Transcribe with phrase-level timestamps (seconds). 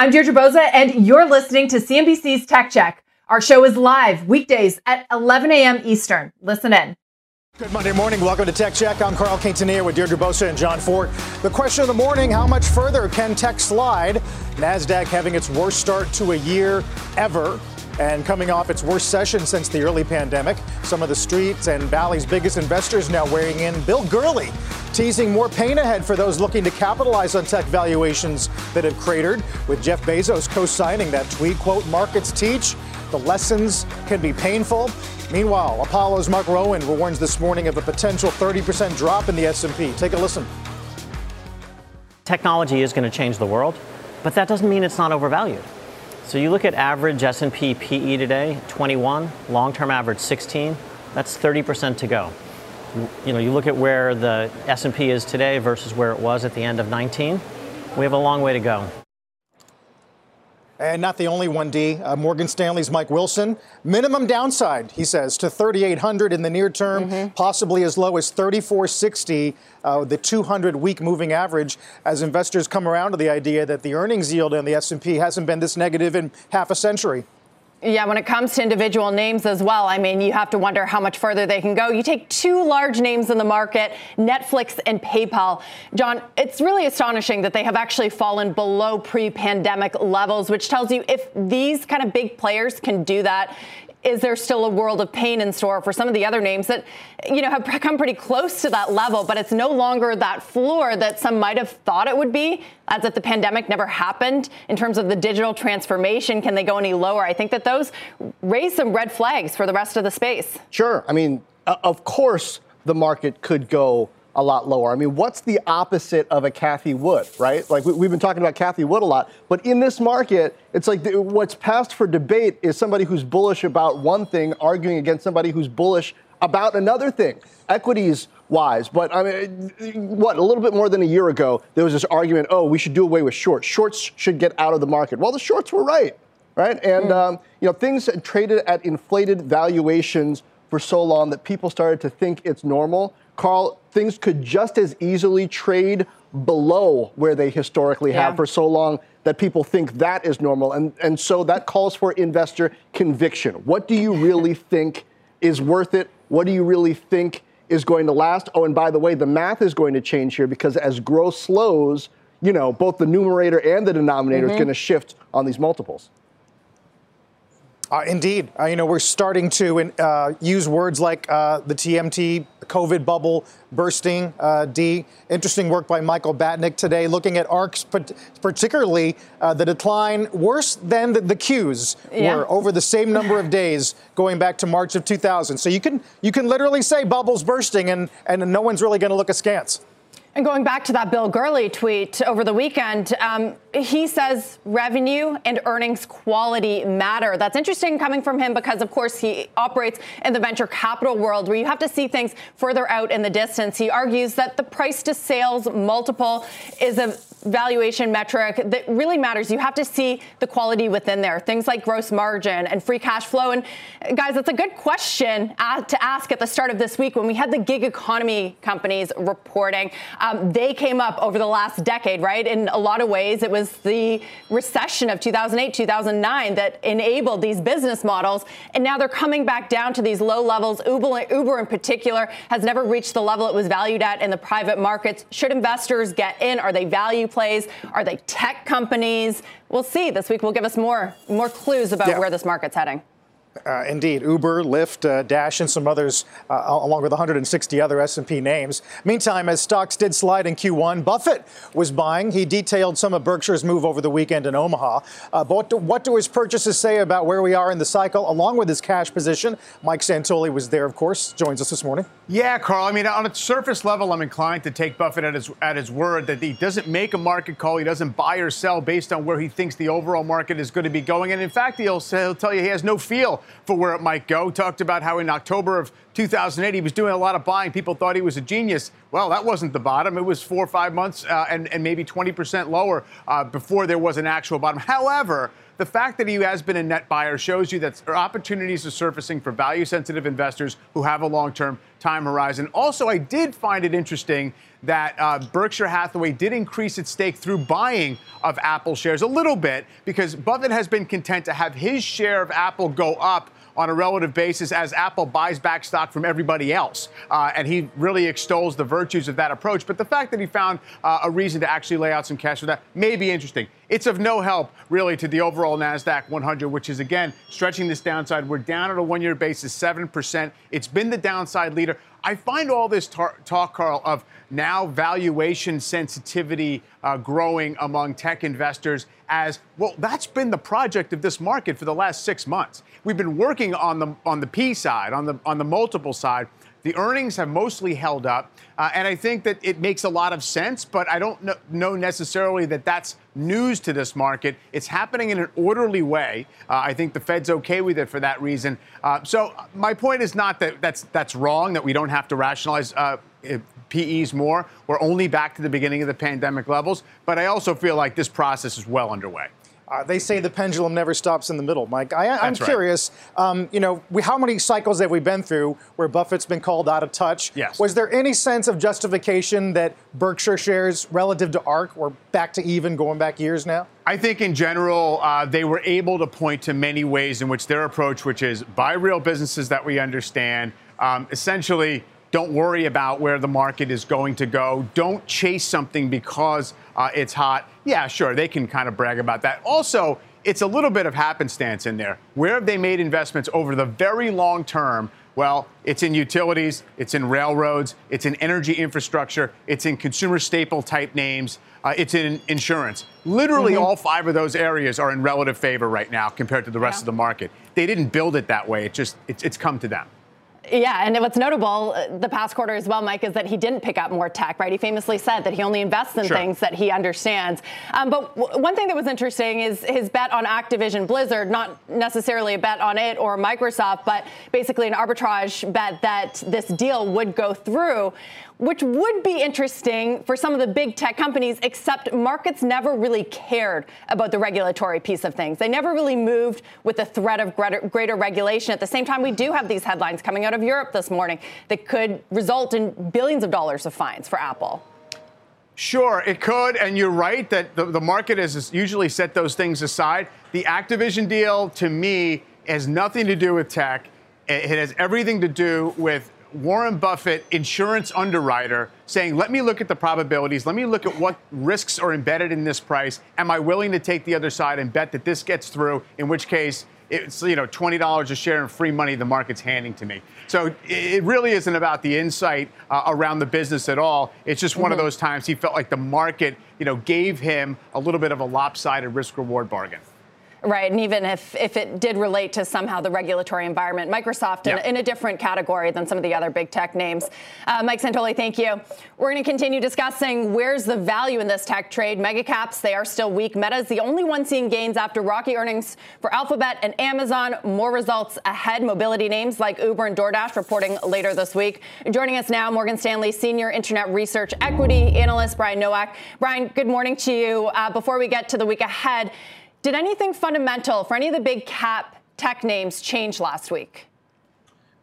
[0.00, 3.02] I'm Deirdre Bosa, and you're listening to CNBC's Tech Check.
[3.26, 5.80] Our show is live weekdays at 11 a.m.
[5.84, 6.32] Eastern.
[6.40, 6.96] Listen in.
[7.58, 8.20] Good Monday morning.
[8.20, 9.02] Welcome to Tech Check.
[9.02, 11.10] I'm Carl Quintanilla with Deirdre Bosa and John Fortt.
[11.42, 14.22] The question of the morning how much further can tech slide?
[14.54, 16.84] NASDAQ having its worst start to a year
[17.16, 17.58] ever
[17.98, 20.56] and coming off its worst session since the early pandemic.
[20.82, 23.80] Some of the streets and Valley's biggest investors now weighing in.
[23.82, 24.50] Bill Gurley
[24.92, 29.42] teasing more pain ahead for those looking to capitalize on tech valuations that have cratered,
[29.68, 32.74] with Jeff Bezos co-signing that tweet, quote, markets teach
[33.10, 34.90] the lessons can be painful.
[35.32, 39.92] Meanwhile, Apollo's Mark Rowan warns this morning of a potential 30% drop in the S&P.
[39.92, 40.46] Take a listen.
[42.24, 43.74] Technology is going to change the world,
[44.22, 45.62] but that doesn't mean it's not overvalued.
[46.28, 50.76] So you look at average S&P PE today, 21, long-term average 16.
[51.14, 52.30] That's 30% to go.
[53.24, 56.52] You know, you look at where the S&P is today versus where it was at
[56.52, 57.40] the end of 19.
[57.96, 58.86] We have a long way to go.
[60.80, 61.96] And not the only one, D.
[61.96, 63.56] Uh, Morgan Stanley's Mike Wilson.
[63.82, 67.28] Minimum downside, he says, to 3,800 in the near term, mm-hmm.
[67.34, 73.16] possibly as low as 3,460, uh, the 200-week moving average, as investors come around to
[73.16, 76.70] the idea that the earnings yield on the S&P hasn't been this negative in half
[76.70, 77.24] a century.
[77.80, 80.84] Yeah, when it comes to individual names as well, I mean, you have to wonder
[80.84, 81.90] how much further they can go.
[81.90, 85.62] You take two large names in the market, Netflix and PayPal.
[85.94, 90.90] John, it's really astonishing that they have actually fallen below pre pandemic levels, which tells
[90.90, 93.56] you if these kind of big players can do that,
[94.04, 96.66] is there still a world of pain in store for some of the other names
[96.68, 96.84] that,
[97.28, 100.96] you know, have come pretty close to that level, but it's no longer that floor
[100.96, 104.76] that some might have thought it would be, as if the pandemic never happened in
[104.76, 106.40] terms of the digital transformation.
[106.40, 107.24] Can they go any lower?
[107.24, 107.92] I think that those
[108.42, 110.58] raise some red flags for the rest of the space.
[110.70, 111.04] Sure.
[111.08, 114.92] I mean, of course, the market could go a lot lower.
[114.92, 117.68] I mean, what's the opposite of a Cathie Wood, right?
[117.68, 120.86] Like we, have been talking about Cathie Wood a lot, but in this market, it's
[120.86, 125.24] like the, what's passed for debate is somebody who's bullish about one thing arguing against
[125.24, 127.40] somebody who's bullish about another thing.
[127.68, 129.72] Equities wise, but I mean,
[130.16, 132.78] what a little bit more than a year ago, there was this argument: oh, we
[132.78, 133.66] should do away with shorts.
[133.66, 135.18] Shorts should get out of the market.
[135.18, 136.16] Well, the shorts were right,
[136.54, 136.78] right?
[136.84, 137.10] And mm.
[137.10, 142.10] um, you know, things traded at inflated valuations for so long that people started to
[142.10, 143.14] think it's normal.
[143.36, 146.06] Carl, things could just as easily trade
[146.44, 148.26] below where they historically yeah.
[148.26, 150.72] have for so long that people think that is normal.
[150.72, 153.54] And, and so that calls for investor conviction.
[153.64, 155.04] What do you really think
[155.40, 156.10] is worth it?
[156.28, 158.48] What do you really think is going to last?
[158.54, 161.36] Oh, and by the way, the math is going to change here because as growth
[161.36, 162.08] slows,
[162.40, 164.54] you know, both the numerator and the denominator mm-hmm.
[164.54, 166.10] is going to shift on these multiples.
[167.90, 168.48] Uh, indeed.
[168.58, 173.46] Uh, you know, we're starting to uh, use words like uh, the TMT, COVID bubble
[173.72, 175.06] bursting, uh, D.
[175.30, 177.86] Interesting work by Michael Batnick today looking at ARKs,
[178.42, 182.36] particularly uh, the decline worse than the, the Qs yeah.
[182.36, 185.56] were over the same number of days going back to March of 2000.
[185.56, 189.10] So you can, you can literally say bubbles bursting and, and no one's really going
[189.10, 189.80] to look askance.
[190.38, 195.36] And going back to that Bill Gurley tweet over the weekend, um, he says revenue
[195.44, 197.36] and earnings quality matter.
[197.36, 201.48] That's interesting coming from him because, of course, he operates in the venture capital world
[201.48, 203.76] where you have to see things further out in the distance.
[203.76, 206.46] He argues that the price to sales multiple
[206.80, 209.50] is a valuation metric that really matters.
[209.50, 213.26] You have to see the quality within there, things like gross margin and free cash
[213.26, 213.52] flow.
[213.52, 213.64] And
[214.16, 217.34] guys, that's a good question to ask at the start of this week when we
[217.34, 219.90] had the gig economy companies reporting.
[220.20, 222.46] Um, they came up over the last decade, right?
[222.46, 224.20] In a lot of ways, it was the
[224.50, 228.44] recession of 2008, 2009 that enabled these business models.
[228.74, 230.80] And now they're coming back down to these low levels.
[230.86, 234.36] Uber, Uber in particular has never reached the level it was valued at in the
[234.36, 235.24] private markets.
[235.30, 236.58] Should investors get in?
[236.58, 237.68] Are they value plays?
[237.92, 239.42] Are they tech companies?
[239.68, 240.10] We'll see.
[240.10, 242.18] This week will give us more more clues about yeah.
[242.18, 243.02] where this market's heading.
[243.66, 248.40] Uh, indeed, Uber, Lyft, uh, Dash, and some others, uh, along with 160 other S&P
[248.40, 248.82] names.
[249.04, 252.32] Meantime, as stocks did slide in Q1, Buffett was buying.
[252.32, 255.00] He detailed some of Berkshire's move over the weekend in Omaha.
[255.32, 258.56] Uh, but what do, his purchases say about where we are in the cycle, along
[258.56, 259.56] with his cash position?
[259.82, 262.04] Mike Santoli was there, of course, joins us this morning.
[262.28, 262.86] Yeah, Carl.
[262.86, 265.90] I mean, on a surface level, I'm inclined to take Buffett at his at his
[265.90, 267.78] word that he doesn't make a market call.
[267.78, 270.84] He doesn't buy or sell based on where he thinks the overall market is going
[270.84, 271.32] to be going.
[271.32, 274.26] And in fact, he'll, he'll tell you he has no feel for where it might
[274.28, 274.50] go.
[274.50, 277.72] Talked about how in October of 2008 he was doing a lot of buying.
[277.72, 278.90] People thought he was a genius.
[279.10, 280.18] Well, that wasn't the bottom.
[280.18, 283.98] It was four or five months uh, and, and maybe 20% lower uh, before there
[283.98, 284.80] was an actual bottom.
[284.80, 288.90] However, the fact that he has been a net buyer shows you that opportunities are
[288.90, 292.68] surfacing for value sensitive investors who have a long term time horizon.
[292.74, 294.52] Also, I did find it interesting
[294.82, 299.56] that uh, Berkshire Hathaway did increase its stake through buying of Apple shares a little
[299.56, 303.88] bit because Buffett has been content to have his share of Apple go up on
[303.88, 307.08] a relative basis as Apple buys back stock from everybody else.
[307.30, 309.86] Uh, and he really extols the virtues of that approach.
[309.86, 312.60] But the fact that he found uh, a reason to actually lay out some cash
[312.60, 313.68] for that may be interesting.
[313.88, 318.02] It's of no help, really, to the overall NASDAQ 100, which is, again, stretching this
[318.02, 318.46] downside.
[318.46, 320.52] We're down at a one year basis, 7%.
[320.70, 321.98] It's been the downside leader.
[322.22, 328.44] I find all this tar- talk, Carl, of now valuation sensitivity uh, growing among tech
[328.44, 329.94] investors as well.
[329.96, 332.82] That's been the project of this market for the last six months.
[333.04, 336.48] We've been working on the on the P side, on the on the multiple side.
[336.88, 340.32] The earnings have mostly held up, uh, and I think that it makes a lot
[340.32, 340.86] of sense.
[340.86, 341.38] But I don't
[341.70, 344.56] know necessarily that that's news to this market.
[344.72, 346.46] It's happening in an orderly way.
[346.66, 348.78] Uh, I think the Fed's okay with it for that reason.
[349.04, 351.74] Uh, so my point is not that that's that's wrong.
[351.74, 353.18] That we don't have to rationalize uh,
[353.90, 354.66] PEs more.
[354.86, 357.02] We're only back to the beginning of the pandemic levels.
[357.26, 359.48] But I also feel like this process is well underway.
[359.90, 362.12] Uh, they say the pendulum never stops in the middle, Mike.
[362.12, 363.10] I, am curious.
[363.36, 366.88] Um, you know, we, how many cycles have we been through where Buffett's been called
[366.88, 367.52] out of touch?
[367.54, 367.78] Yes.
[367.78, 372.64] Was there any sense of justification that Berkshire shares relative to ARK were back to
[372.64, 373.86] even going back years now?
[374.06, 377.66] I think in general, uh, they were able to point to many ways in which
[377.66, 383.20] their approach, which is buy real businesses that we understand, um, essentially don't worry about
[383.20, 384.86] where the market is going to go.
[384.94, 387.66] Don't chase something because uh, it's hot.
[387.84, 389.62] Yeah, sure, they can kind of brag about that.
[389.64, 392.18] Also, it's a little bit of happenstance in there.
[392.34, 395.10] Where have they made investments over the very long term?
[395.36, 400.82] Well, it's in utilities, it's in railroads, it's in energy infrastructure, it's in consumer staple
[400.82, 403.04] type names, uh, it's in insurance.
[403.24, 403.82] Literally, mm-hmm.
[403.82, 406.98] all five of those areas are in relative favor right now compared to the rest
[406.98, 407.02] yeah.
[407.02, 407.52] of the market.
[407.76, 408.84] They didn't build it that way.
[408.84, 410.08] It just it's, it's come to them.
[410.70, 413.80] Yeah, and what's notable uh, the past quarter as well, Mike, is that he didn't
[413.80, 414.70] pick up more tech, right?
[414.70, 416.36] He famously said that he only invests in sure.
[416.36, 417.62] things that he understands.
[417.94, 421.78] Um, but w- one thing that was interesting is his bet on Activision Blizzard, not
[421.88, 427.10] necessarily a bet on it or Microsoft, but basically an arbitrage bet that this deal
[427.12, 428.12] would go through
[428.58, 433.24] which would be interesting for some of the big tech companies, except markets never really
[433.24, 435.58] cared about the regulatory piece of things.
[435.58, 438.72] They never really moved with the threat of greater, regulation.
[438.72, 441.38] At the same time, we do have these headlines coming out of Europe this morning
[441.68, 444.84] that could result in billions of dollars of fines for Apple.
[445.76, 449.80] Sure, it could, and you're right that the, the market has usually set those things
[449.80, 450.26] aside.
[450.50, 454.08] The Activision deal, to me, has nothing to do with tech.
[454.48, 459.88] It has everything to do with Warren Buffett, insurance underwriter, saying, let me look at
[459.88, 460.66] the probabilities.
[460.66, 463.20] Let me look at what risks are embedded in this price.
[463.36, 466.02] Am I willing to take the other side and bet that this gets through?
[466.16, 469.60] In which case, it's you know twenty dollars a share and free money the market's
[469.60, 470.20] handing to me.
[470.46, 474.32] So it really isn't about the insight uh, around the business at all.
[474.44, 474.92] It's just one mm-hmm.
[474.92, 478.32] of those times he felt like the market you know gave him a little bit
[478.32, 480.00] of a lopsided risk reward bargain.
[480.62, 484.78] Right, and even if, if it did relate to somehow the regulatory environment, Microsoft in,
[484.78, 487.30] in a different category than some of the other big tech names.
[487.68, 488.80] Uh, Mike Santoli, thank you.
[489.18, 492.18] We're going to continue discussing where's the value in this tech trade.
[492.18, 493.54] Mega caps, they are still weak.
[493.54, 497.54] Meta is the only one seeing gains after rocky earnings for Alphabet and Amazon.
[497.62, 498.82] More results ahead.
[498.82, 501.82] Mobility names like Uber and DoorDash reporting later this week.
[502.10, 506.16] Joining us now, Morgan Stanley Senior Internet Research Equity Analyst Brian Nowak.
[506.40, 507.66] Brian, good morning to you.
[507.68, 509.30] Uh, before we get to the week ahead,
[509.82, 514.06] did anything fundamental for any of the big cap tech names change last week?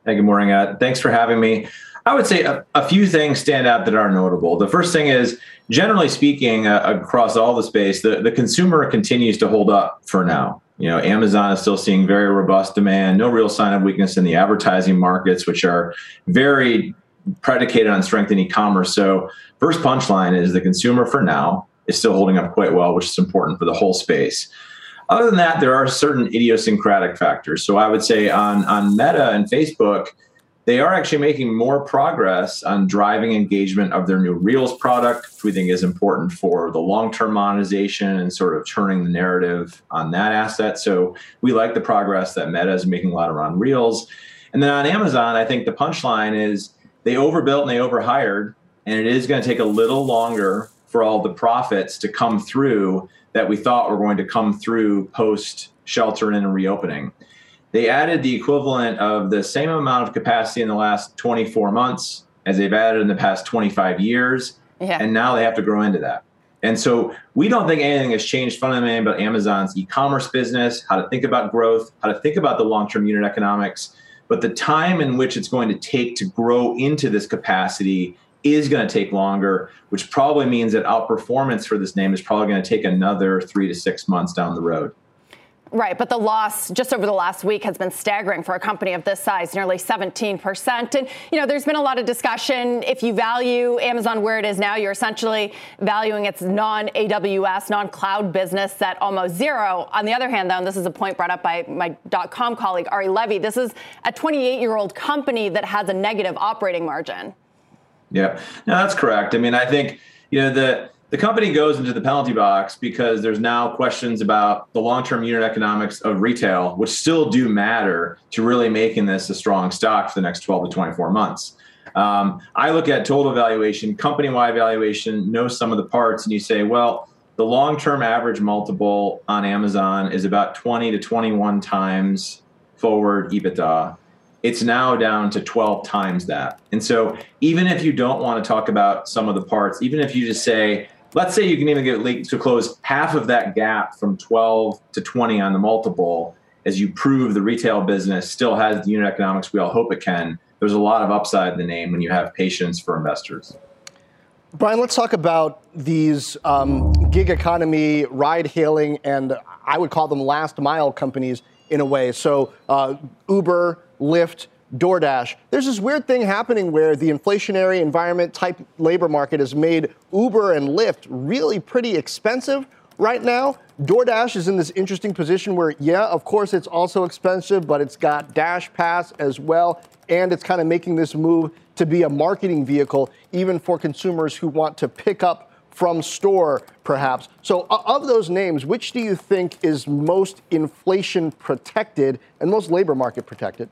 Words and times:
Hey, 0.05 0.15
good 0.15 0.23
morning. 0.23 0.51
Uh, 0.51 0.75
thanks 0.79 0.99
for 0.99 1.11
having 1.11 1.39
me. 1.39 1.67
I 2.05 2.13
would 2.13 2.27
say 2.27 2.43
a, 2.43 2.63
a, 2.75 2.87
few 2.87 3.07
things 3.07 3.39
stand 3.39 3.65
out 3.65 3.85
that 3.85 3.95
are 3.95 4.11
notable. 4.11 4.57
The 4.57 4.67
first 4.67 4.93
thing 4.93 5.07
is, 5.07 5.39
generally 5.71 6.07
speaking, 6.07 6.67
uh, 6.67 6.99
across 7.01 7.35
all 7.35 7.55
the 7.55 7.63
space, 7.63 8.03
the, 8.03 8.21
the 8.21 8.31
consumer 8.31 8.89
continues 8.91 9.39
to 9.39 9.47
hold 9.47 9.71
up 9.71 10.01
for 10.05 10.23
now. 10.23 10.61
You 10.77 10.89
know, 10.89 10.99
Amazon 10.99 11.51
is 11.51 11.61
still 11.61 11.77
seeing 11.77 12.05
very 12.05 12.29
robust 12.29 12.75
demand, 12.75 13.17
no 13.17 13.29
real 13.29 13.49
sign 13.49 13.73
of 13.73 13.81
weakness 13.81 14.17
in 14.17 14.23
the 14.23 14.35
advertising 14.35 14.99
markets, 14.99 15.47
which 15.47 15.63
are 15.63 15.95
very 16.27 16.93
predicated 17.41 17.87
on 17.87 18.03
strength 18.03 18.31
in 18.31 18.37
e-commerce. 18.37 18.93
So, 18.93 19.29
first 19.59 19.79
punchline 19.79 20.37
is 20.37 20.53
the 20.53 20.61
consumer 20.61 21.07
for 21.07 21.23
now 21.23 21.65
is 21.87 21.97
still 21.97 22.13
holding 22.13 22.37
up 22.37 22.53
quite 22.53 22.73
well, 22.73 22.93
which 22.93 23.05
is 23.05 23.17
important 23.17 23.59
for 23.59 23.65
the 23.65 23.73
whole 23.73 23.93
space. 23.93 24.49
Other 25.09 25.25
than 25.25 25.37
that, 25.37 25.59
there 25.59 25.75
are 25.75 25.87
certain 25.87 26.27
idiosyncratic 26.27 27.17
factors. 27.17 27.63
So 27.63 27.77
I 27.77 27.87
would 27.87 28.03
say 28.03 28.29
on, 28.29 28.65
on 28.65 28.91
Meta 28.91 29.31
and 29.31 29.45
Facebook, 29.45 30.07
they 30.65 30.79
are 30.79 30.93
actually 30.95 31.19
making 31.19 31.55
more 31.55 31.85
progress 31.85 32.63
on 32.63 32.87
driving 32.87 33.33
engagement 33.33 33.93
of 33.93 34.07
their 34.07 34.19
new 34.19 34.33
Reels 34.33 34.75
product, 34.77 35.27
which 35.31 35.43
we 35.43 35.51
think 35.51 35.69
is 35.69 35.83
important 35.83 36.31
for 36.31 36.71
the 36.71 36.79
long 36.79 37.11
term 37.11 37.33
monetization 37.33 38.19
and 38.19 38.33
sort 38.33 38.57
of 38.57 38.67
turning 38.67 39.03
the 39.03 39.11
narrative 39.11 39.83
on 39.91 40.09
that 40.11 40.31
asset. 40.31 40.79
So 40.79 41.15
we 41.41 41.53
like 41.53 41.75
the 41.75 41.81
progress 41.81 42.33
that 42.33 42.49
Meta 42.49 42.73
is 42.73 42.87
making 42.87 43.11
a 43.11 43.13
lot 43.13 43.29
around 43.29 43.59
Reels. 43.59 44.07
And 44.53 44.63
then 44.63 44.71
on 44.71 44.87
Amazon, 44.87 45.35
I 45.35 45.45
think 45.45 45.65
the 45.65 45.71
punchline 45.73 46.35
is 46.35 46.71
they 47.03 47.15
overbuilt 47.15 47.61
and 47.61 47.69
they 47.69 47.79
overhired, 47.79 48.55
and 48.87 48.99
it 48.99 49.05
is 49.05 49.27
going 49.27 49.43
to 49.43 49.47
take 49.47 49.59
a 49.59 49.65
little 49.65 50.03
longer 50.03 50.71
for 50.95 51.03
all 51.03 51.21
the 51.21 51.33
profits 51.33 51.97
to 51.97 52.07
come 52.07 52.39
through 52.39 53.09
that 53.33 53.49
we 53.49 53.57
thought 53.57 53.91
were 53.91 53.97
going 53.97 54.15
to 54.15 54.23
come 54.23 54.57
through 54.57 55.05
post 55.07 55.73
sheltering 55.83 56.37
and 56.37 56.53
reopening. 56.53 57.11
They 57.73 57.89
added 57.89 58.23
the 58.23 58.33
equivalent 58.33 58.97
of 58.99 59.29
the 59.29 59.43
same 59.43 59.69
amount 59.69 60.07
of 60.07 60.13
capacity 60.13 60.61
in 60.61 60.69
the 60.69 60.75
last 60.75 61.17
24 61.17 61.73
months 61.73 62.23
as 62.45 62.57
they've 62.57 62.71
added 62.71 63.01
in 63.01 63.09
the 63.09 63.15
past 63.15 63.45
25 63.45 63.99
years. 63.99 64.57
Yeah. 64.79 64.97
And 65.01 65.13
now 65.13 65.35
they 65.35 65.43
have 65.43 65.55
to 65.55 65.61
grow 65.61 65.81
into 65.81 65.99
that. 65.99 66.23
And 66.63 66.79
so 66.79 67.13
we 67.33 67.49
don't 67.49 67.67
think 67.67 67.81
anything 67.81 68.11
has 68.11 68.23
changed 68.23 68.57
fundamentally 68.57 68.99
about 68.99 69.19
Amazon's 69.19 69.75
e 69.75 69.85
commerce 69.85 70.29
business, 70.29 70.85
how 70.87 71.01
to 71.01 71.09
think 71.09 71.25
about 71.25 71.51
growth, 71.51 71.91
how 72.03 72.13
to 72.13 72.17
think 72.21 72.37
about 72.37 72.57
the 72.57 72.63
long 72.63 72.87
term 72.87 73.05
unit 73.05 73.29
economics. 73.29 73.93
But 74.29 74.39
the 74.39 74.53
time 74.53 75.01
in 75.01 75.17
which 75.17 75.35
it's 75.35 75.49
going 75.49 75.67
to 75.67 75.77
take 75.77 76.15
to 76.15 76.25
grow 76.25 76.73
into 76.77 77.09
this 77.09 77.27
capacity 77.27 78.17
is 78.45 78.69
going 78.69 78.87
to 78.87 78.93
take 78.93 79.11
longer, 79.11 79.71
which 79.89 80.11
probably 80.11 80.45
means 80.45 80.71
that 80.73 80.85
outperformance 80.85 81.67
for 81.67 81.77
this 81.77 81.95
name 81.95 82.13
is 82.13 82.21
probably 82.21 82.47
going 82.47 82.61
to 82.61 82.69
take 82.69 82.85
another 82.85 83.41
three 83.41 83.67
to 83.67 83.73
six 83.73 84.07
months 84.07 84.33
down 84.33 84.53
the 84.55 84.61
road. 84.61 84.93
Right, 85.71 85.97
but 85.97 86.09
the 86.09 86.17
loss 86.17 86.69
just 86.69 86.93
over 86.93 87.05
the 87.07 87.11
last 87.11 87.43
week 87.43 87.63
has 87.63 87.77
been 87.77 87.89
staggering 87.89 88.43
for 88.43 88.53
a 88.53 88.59
company 88.59 88.93
of 88.93 89.03
this 89.03 89.19
size, 89.19 89.55
nearly 89.55 89.77
17%. 89.77 90.95
And, 90.95 91.07
you 91.31 91.39
know, 91.39 91.47
there's 91.47 91.65
been 91.65 91.75
a 91.75 91.81
lot 91.81 91.97
of 91.97 92.05
discussion. 92.05 92.83
If 92.83 93.01
you 93.01 93.13
value 93.13 93.79
Amazon 93.79 94.21
where 94.21 94.37
it 94.37 94.45
is 94.45 94.59
now, 94.59 94.75
you're 94.75 94.91
essentially 94.91 95.53
valuing 95.81 96.27
its 96.27 96.41
non 96.41 96.87
AWS, 96.89 97.71
non 97.71 97.89
cloud 97.89 98.31
business 98.31 98.79
at 98.81 99.01
almost 99.01 99.35
zero. 99.35 99.89
On 99.91 100.05
the 100.05 100.13
other 100.13 100.29
hand, 100.29 100.49
though, 100.49 100.59
and 100.59 100.67
this 100.67 100.77
is 100.77 100.85
a 100.85 100.91
point 100.91 101.17
brought 101.17 101.31
up 101.31 101.41
by 101.41 101.65
my 101.67 101.97
dot 102.09 102.29
com 102.29 102.55
colleague, 102.55 102.87
Ari 102.91 103.09
Levy, 103.09 103.39
this 103.39 103.57
is 103.57 103.73
a 104.05 104.11
28 104.11 104.61
year 104.61 104.77
old 104.77 104.93
company 104.93 105.49
that 105.49 105.65
has 105.65 105.89
a 105.89 105.93
negative 105.93 106.37
operating 106.37 106.85
margin. 106.85 107.33
Yeah, 108.15 108.39
no, 108.65 108.77
that's 108.77 108.95
correct. 108.95 109.35
I 109.35 109.39
mean, 109.39 109.53
I 109.53 109.65
think, 109.65 109.99
you 110.31 110.41
know, 110.41 110.49
the, 110.49 110.89
the 111.09 111.17
company 111.17 111.51
goes 111.51 111.77
into 111.77 111.91
the 111.91 111.99
penalty 111.99 112.31
box 112.31 112.77
because 112.77 113.21
there's 113.21 113.41
now 113.41 113.75
questions 113.75 114.21
about 114.21 114.71
the 114.71 114.79
long-term 114.79 115.25
unit 115.25 115.43
economics 115.43 115.99
of 115.99 116.21
retail, 116.21 116.77
which 116.77 116.91
still 116.91 117.29
do 117.29 117.49
matter 117.49 118.17
to 118.31 118.41
really 118.41 118.69
making 118.69 119.05
this 119.05 119.29
a 119.29 119.35
strong 119.35 119.69
stock 119.69 120.09
for 120.09 120.15
the 120.15 120.21
next 120.21 120.39
12 120.39 120.69
to 120.69 120.73
24 120.73 121.11
months. 121.11 121.57
Um, 121.93 122.39
I 122.55 122.69
look 122.69 122.87
at 122.87 123.05
total 123.05 123.33
valuation, 123.33 123.97
company-wide 123.97 124.55
valuation, 124.55 125.29
know 125.29 125.49
some 125.49 125.73
of 125.73 125.77
the 125.77 125.85
parts, 125.85 126.23
and 126.23 126.31
you 126.31 126.39
say, 126.39 126.63
well, 126.63 127.09
the 127.35 127.45
long-term 127.45 128.01
average 128.01 128.39
multiple 128.39 129.23
on 129.27 129.43
Amazon 129.43 130.13
is 130.13 130.23
about 130.23 130.55
20 130.55 130.91
to 130.91 130.99
21 130.99 131.59
times 131.59 132.43
forward 132.77 133.31
EBITDA 133.31 133.97
it's 134.45 134.61
now 134.61 134.95
down 134.95 135.31
to 135.31 135.41
12 135.41 135.87
times 135.87 136.27
that. 136.27 136.59
And 136.71 136.83
so 136.83 137.17
even 137.41 137.65
if 137.65 137.83
you 137.83 137.91
don't 137.91 138.21
want 138.21 138.43
to 138.43 138.47
talk 138.47 138.69
about 138.69 139.09
some 139.09 139.27
of 139.27 139.33
the 139.33 139.41
parts, 139.41 139.81
even 139.81 139.99
if 139.99 140.15
you 140.15 140.27
just 140.27 140.43
say, 140.43 140.87
let's 141.15 141.33
say 141.33 141.47
you 141.47 141.57
can 141.57 141.67
even 141.67 141.83
get 141.83 142.25
to 142.25 142.37
close 142.37 142.77
half 142.83 143.15
of 143.15 143.25
that 143.25 143.55
gap 143.55 143.95
from 143.97 144.15
12 144.17 144.79
to 144.91 145.01
20 145.01 145.41
on 145.41 145.51
the 145.51 145.57
multiple 145.57 146.37
as 146.63 146.79
you 146.79 146.91
prove 146.91 147.33
the 147.33 147.41
retail 147.41 147.81
business 147.81 148.29
still 148.29 148.55
has 148.55 148.85
the 148.85 148.91
unit 148.91 149.11
economics 149.11 149.51
we 149.51 149.59
all 149.59 149.71
hope 149.71 149.91
it 149.91 149.99
can 149.99 150.37
there's 150.59 150.73
a 150.73 150.79
lot 150.79 151.01
of 151.01 151.09
upside 151.09 151.53
in 151.53 151.59
the 151.59 151.65
name 151.65 151.91
when 151.91 152.01
you 152.01 152.09
have 152.09 152.33
patience 152.33 152.79
for 152.79 152.97
investors 152.97 153.55
brian 154.53 154.79
let's 154.79 154.95
talk 154.95 155.13
about 155.13 155.61
these 155.75 156.37
um, 156.43 156.91
gig 157.11 157.29
economy 157.29 158.05
ride 158.05 158.47
hailing 158.47 158.97
and 159.03 159.37
i 159.65 159.77
would 159.77 159.91
call 159.91 160.07
them 160.07 160.19
last 160.19 160.59
mile 160.59 160.91
companies 160.91 161.43
in 161.69 161.81
a 161.81 161.85
way 161.85 162.11
so 162.11 162.51
uh, 162.67 162.95
uber 163.29 163.84
lyft 163.99 164.47
DoorDash. 164.77 165.35
There's 165.51 165.65
this 165.65 165.79
weird 165.79 166.07
thing 166.07 166.21
happening 166.21 166.71
where 166.71 166.95
the 166.95 167.09
inflationary 167.09 167.81
environment 167.81 168.33
type 168.33 168.59
labor 168.77 169.07
market 169.07 169.39
has 169.39 169.55
made 169.55 169.93
Uber 170.11 170.53
and 170.53 170.69
Lyft 170.69 171.05
really 171.09 171.59
pretty 171.59 171.95
expensive 171.95 172.67
right 172.97 173.23
now. 173.23 173.57
DoorDash 173.81 174.35
is 174.35 174.47
in 174.47 174.57
this 174.57 174.71
interesting 174.71 175.13
position 175.13 175.55
where, 175.55 175.75
yeah, 175.79 176.05
of 176.05 176.23
course, 176.23 176.53
it's 176.53 176.67
also 176.67 177.03
expensive, 177.03 177.67
but 177.67 177.81
it's 177.81 177.95
got 177.95 178.33
Dash 178.33 178.71
Pass 178.73 179.11
as 179.13 179.39
well. 179.39 179.81
And 180.09 180.31
it's 180.31 180.43
kind 180.43 180.61
of 180.61 180.67
making 180.67 180.95
this 180.95 181.15
move 181.15 181.51
to 181.75 181.85
be 181.85 182.03
a 182.03 182.09
marketing 182.09 182.65
vehicle, 182.65 183.09
even 183.31 183.59
for 183.59 183.77
consumers 183.77 184.35
who 184.35 184.47
want 184.47 184.77
to 184.77 184.87
pick 184.87 185.23
up 185.23 185.51
from 185.71 186.01
store, 186.01 186.61
perhaps. 186.85 187.27
So, 187.41 187.67
of 187.69 188.07
those 188.07 188.29
names, 188.29 188.65
which 188.65 188.93
do 188.93 189.01
you 189.01 189.13
think 189.13 189.57
is 189.61 189.87
most 189.87 190.41
inflation 190.51 191.33
protected 191.33 192.19
and 192.39 192.49
most 192.49 192.71
labor 192.71 192.95
market 192.95 193.25
protected? 193.25 193.69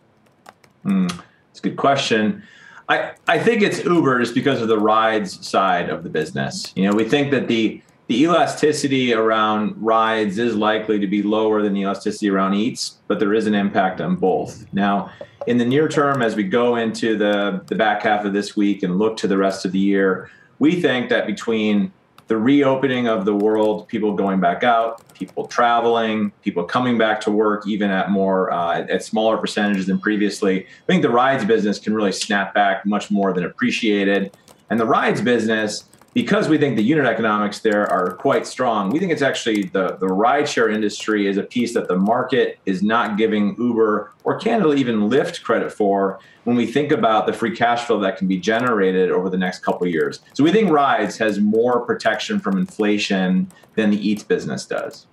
Mm, 0.85 1.23
it's 1.51 1.59
a 1.59 1.63
good 1.63 1.77
question. 1.77 2.43
I, 2.89 3.13
I 3.27 3.39
think 3.39 3.61
it's 3.61 3.83
Uber 3.83 4.19
just 4.19 4.35
because 4.35 4.61
of 4.61 4.67
the 4.67 4.77
rides 4.77 5.45
side 5.47 5.89
of 5.89 6.03
the 6.03 6.09
business. 6.09 6.73
You 6.75 6.89
know, 6.89 6.95
we 6.95 7.05
think 7.05 7.31
that 7.31 7.47
the 7.47 7.81
the 8.07 8.23
elasticity 8.23 9.13
around 9.13 9.75
rides 9.77 10.37
is 10.37 10.55
likely 10.55 10.99
to 10.99 11.07
be 11.07 11.23
lower 11.23 11.61
than 11.61 11.73
the 11.73 11.81
elasticity 11.81 12.29
around 12.29 12.53
eats, 12.53 12.97
but 13.07 13.17
there 13.17 13.33
is 13.33 13.47
an 13.47 13.55
impact 13.55 14.01
on 14.01 14.17
both. 14.17 14.65
Now, 14.73 15.09
in 15.47 15.57
the 15.57 15.65
near 15.65 15.87
term, 15.87 16.21
as 16.21 16.35
we 16.35 16.43
go 16.43 16.75
into 16.75 17.17
the, 17.17 17.63
the 17.67 17.75
back 17.75 18.03
half 18.03 18.25
of 18.25 18.33
this 18.33 18.57
week 18.57 18.83
and 18.83 18.97
look 18.97 19.15
to 19.17 19.27
the 19.27 19.37
rest 19.37 19.63
of 19.65 19.71
the 19.71 19.79
year, 19.79 20.29
we 20.59 20.81
think 20.81 21.09
that 21.09 21.25
between 21.25 21.93
the 22.27 22.37
reopening 22.37 23.07
of 23.07 23.25
the 23.25 23.35
world, 23.35 23.87
people 23.87 24.13
going 24.13 24.39
back 24.39 24.63
out, 24.63 25.01
people 25.13 25.47
traveling, 25.47 26.31
people 26.41 26.63
coming 26.63 26.97
back 26.97 27.19
to 27.21 27.31
work, 27.31 27.67
even 27.67 27.89
at 27.89 28.11
more 28.11 28.51
uh, 28.51 28.85
at 28.89 29.03
smaller 29.03 29.37
percentages 29.37 29.87
than 29.87 29.99
previously. 29.99 30.65
I 30.65 30.85
think 30.87 31.01
the 31.01 31.09
rides 31.09 31.45
business 31.45 31.79
can 31.79 31.93
really 31.93 32.11
snap 32.11 32.53
back 32.53 32.85
much 32.85 33.11
more 33.11 33.33
than 33.33 33.43
appreciated, 33.43 34.35
and 34.69 34.79
the 34.79 34.85
rides 34.85 35.21
business 35.21 35.85
because 36.13 36.47
we 36.47 36.57
think 36.57 36.75
the 36.75 36.83
unit 36.83 37.05
economics 37.05 37.59
there 37.59 37.89
are 37.91 38.13
quite 38.13 38.45
strong, 38.45 38.89
we 38.89 38.99
think 38.99 39.11
it's 39.11 39.21
actually 39.21 39.63
the, 39.63 39.97
the 39.99 40.05
rideshare 40.05 40.73
industry 40.73 41.27
is 41.27 41.37
a 41.37 41.43
piece 41.43 41.73
that 41.73 41.87
the 41.87 41.97
market 41.97 42.59
is 42.65 42.83
not 42.83 43.17
giving 43.17 43.55
Uber 43.57 44.11
or 44.23 44.39
candidly 44.39 44.79
even 44.79 45.09
Lyft 45.09 45.41
credit 45.43 45.71
for 45.71 46.19
when 46.43 46.55
we 46.55 46.65
think 46.65 46.91
about 46.91 47.25
the 47.25 47.33
free 47.33 47.55
cash 47.55 47.85
flow 47.85 47.99
that 47.99 48.17
can 48.17 48.27
be 48.27 48.37
generated 48.37 49.11
over 49.11 49.29
the 49.29 49.37
next 49.37 49.59
couple 49.59 49.87
years. 49.87 50.19
So 50.33 50.43
we 50.43 50.51
think 50.51 50.69
rides 50.69 51.17
has 51.17 51.39
more 51.39 51.81
protection 51.81 52.39
from 52.39 52.57
inflation 52.57 53.51
than 53.75 53.89
the 53.89 53.97
Eats 53.97 54.23
business 54.23 54.65
does. 54.65 55.07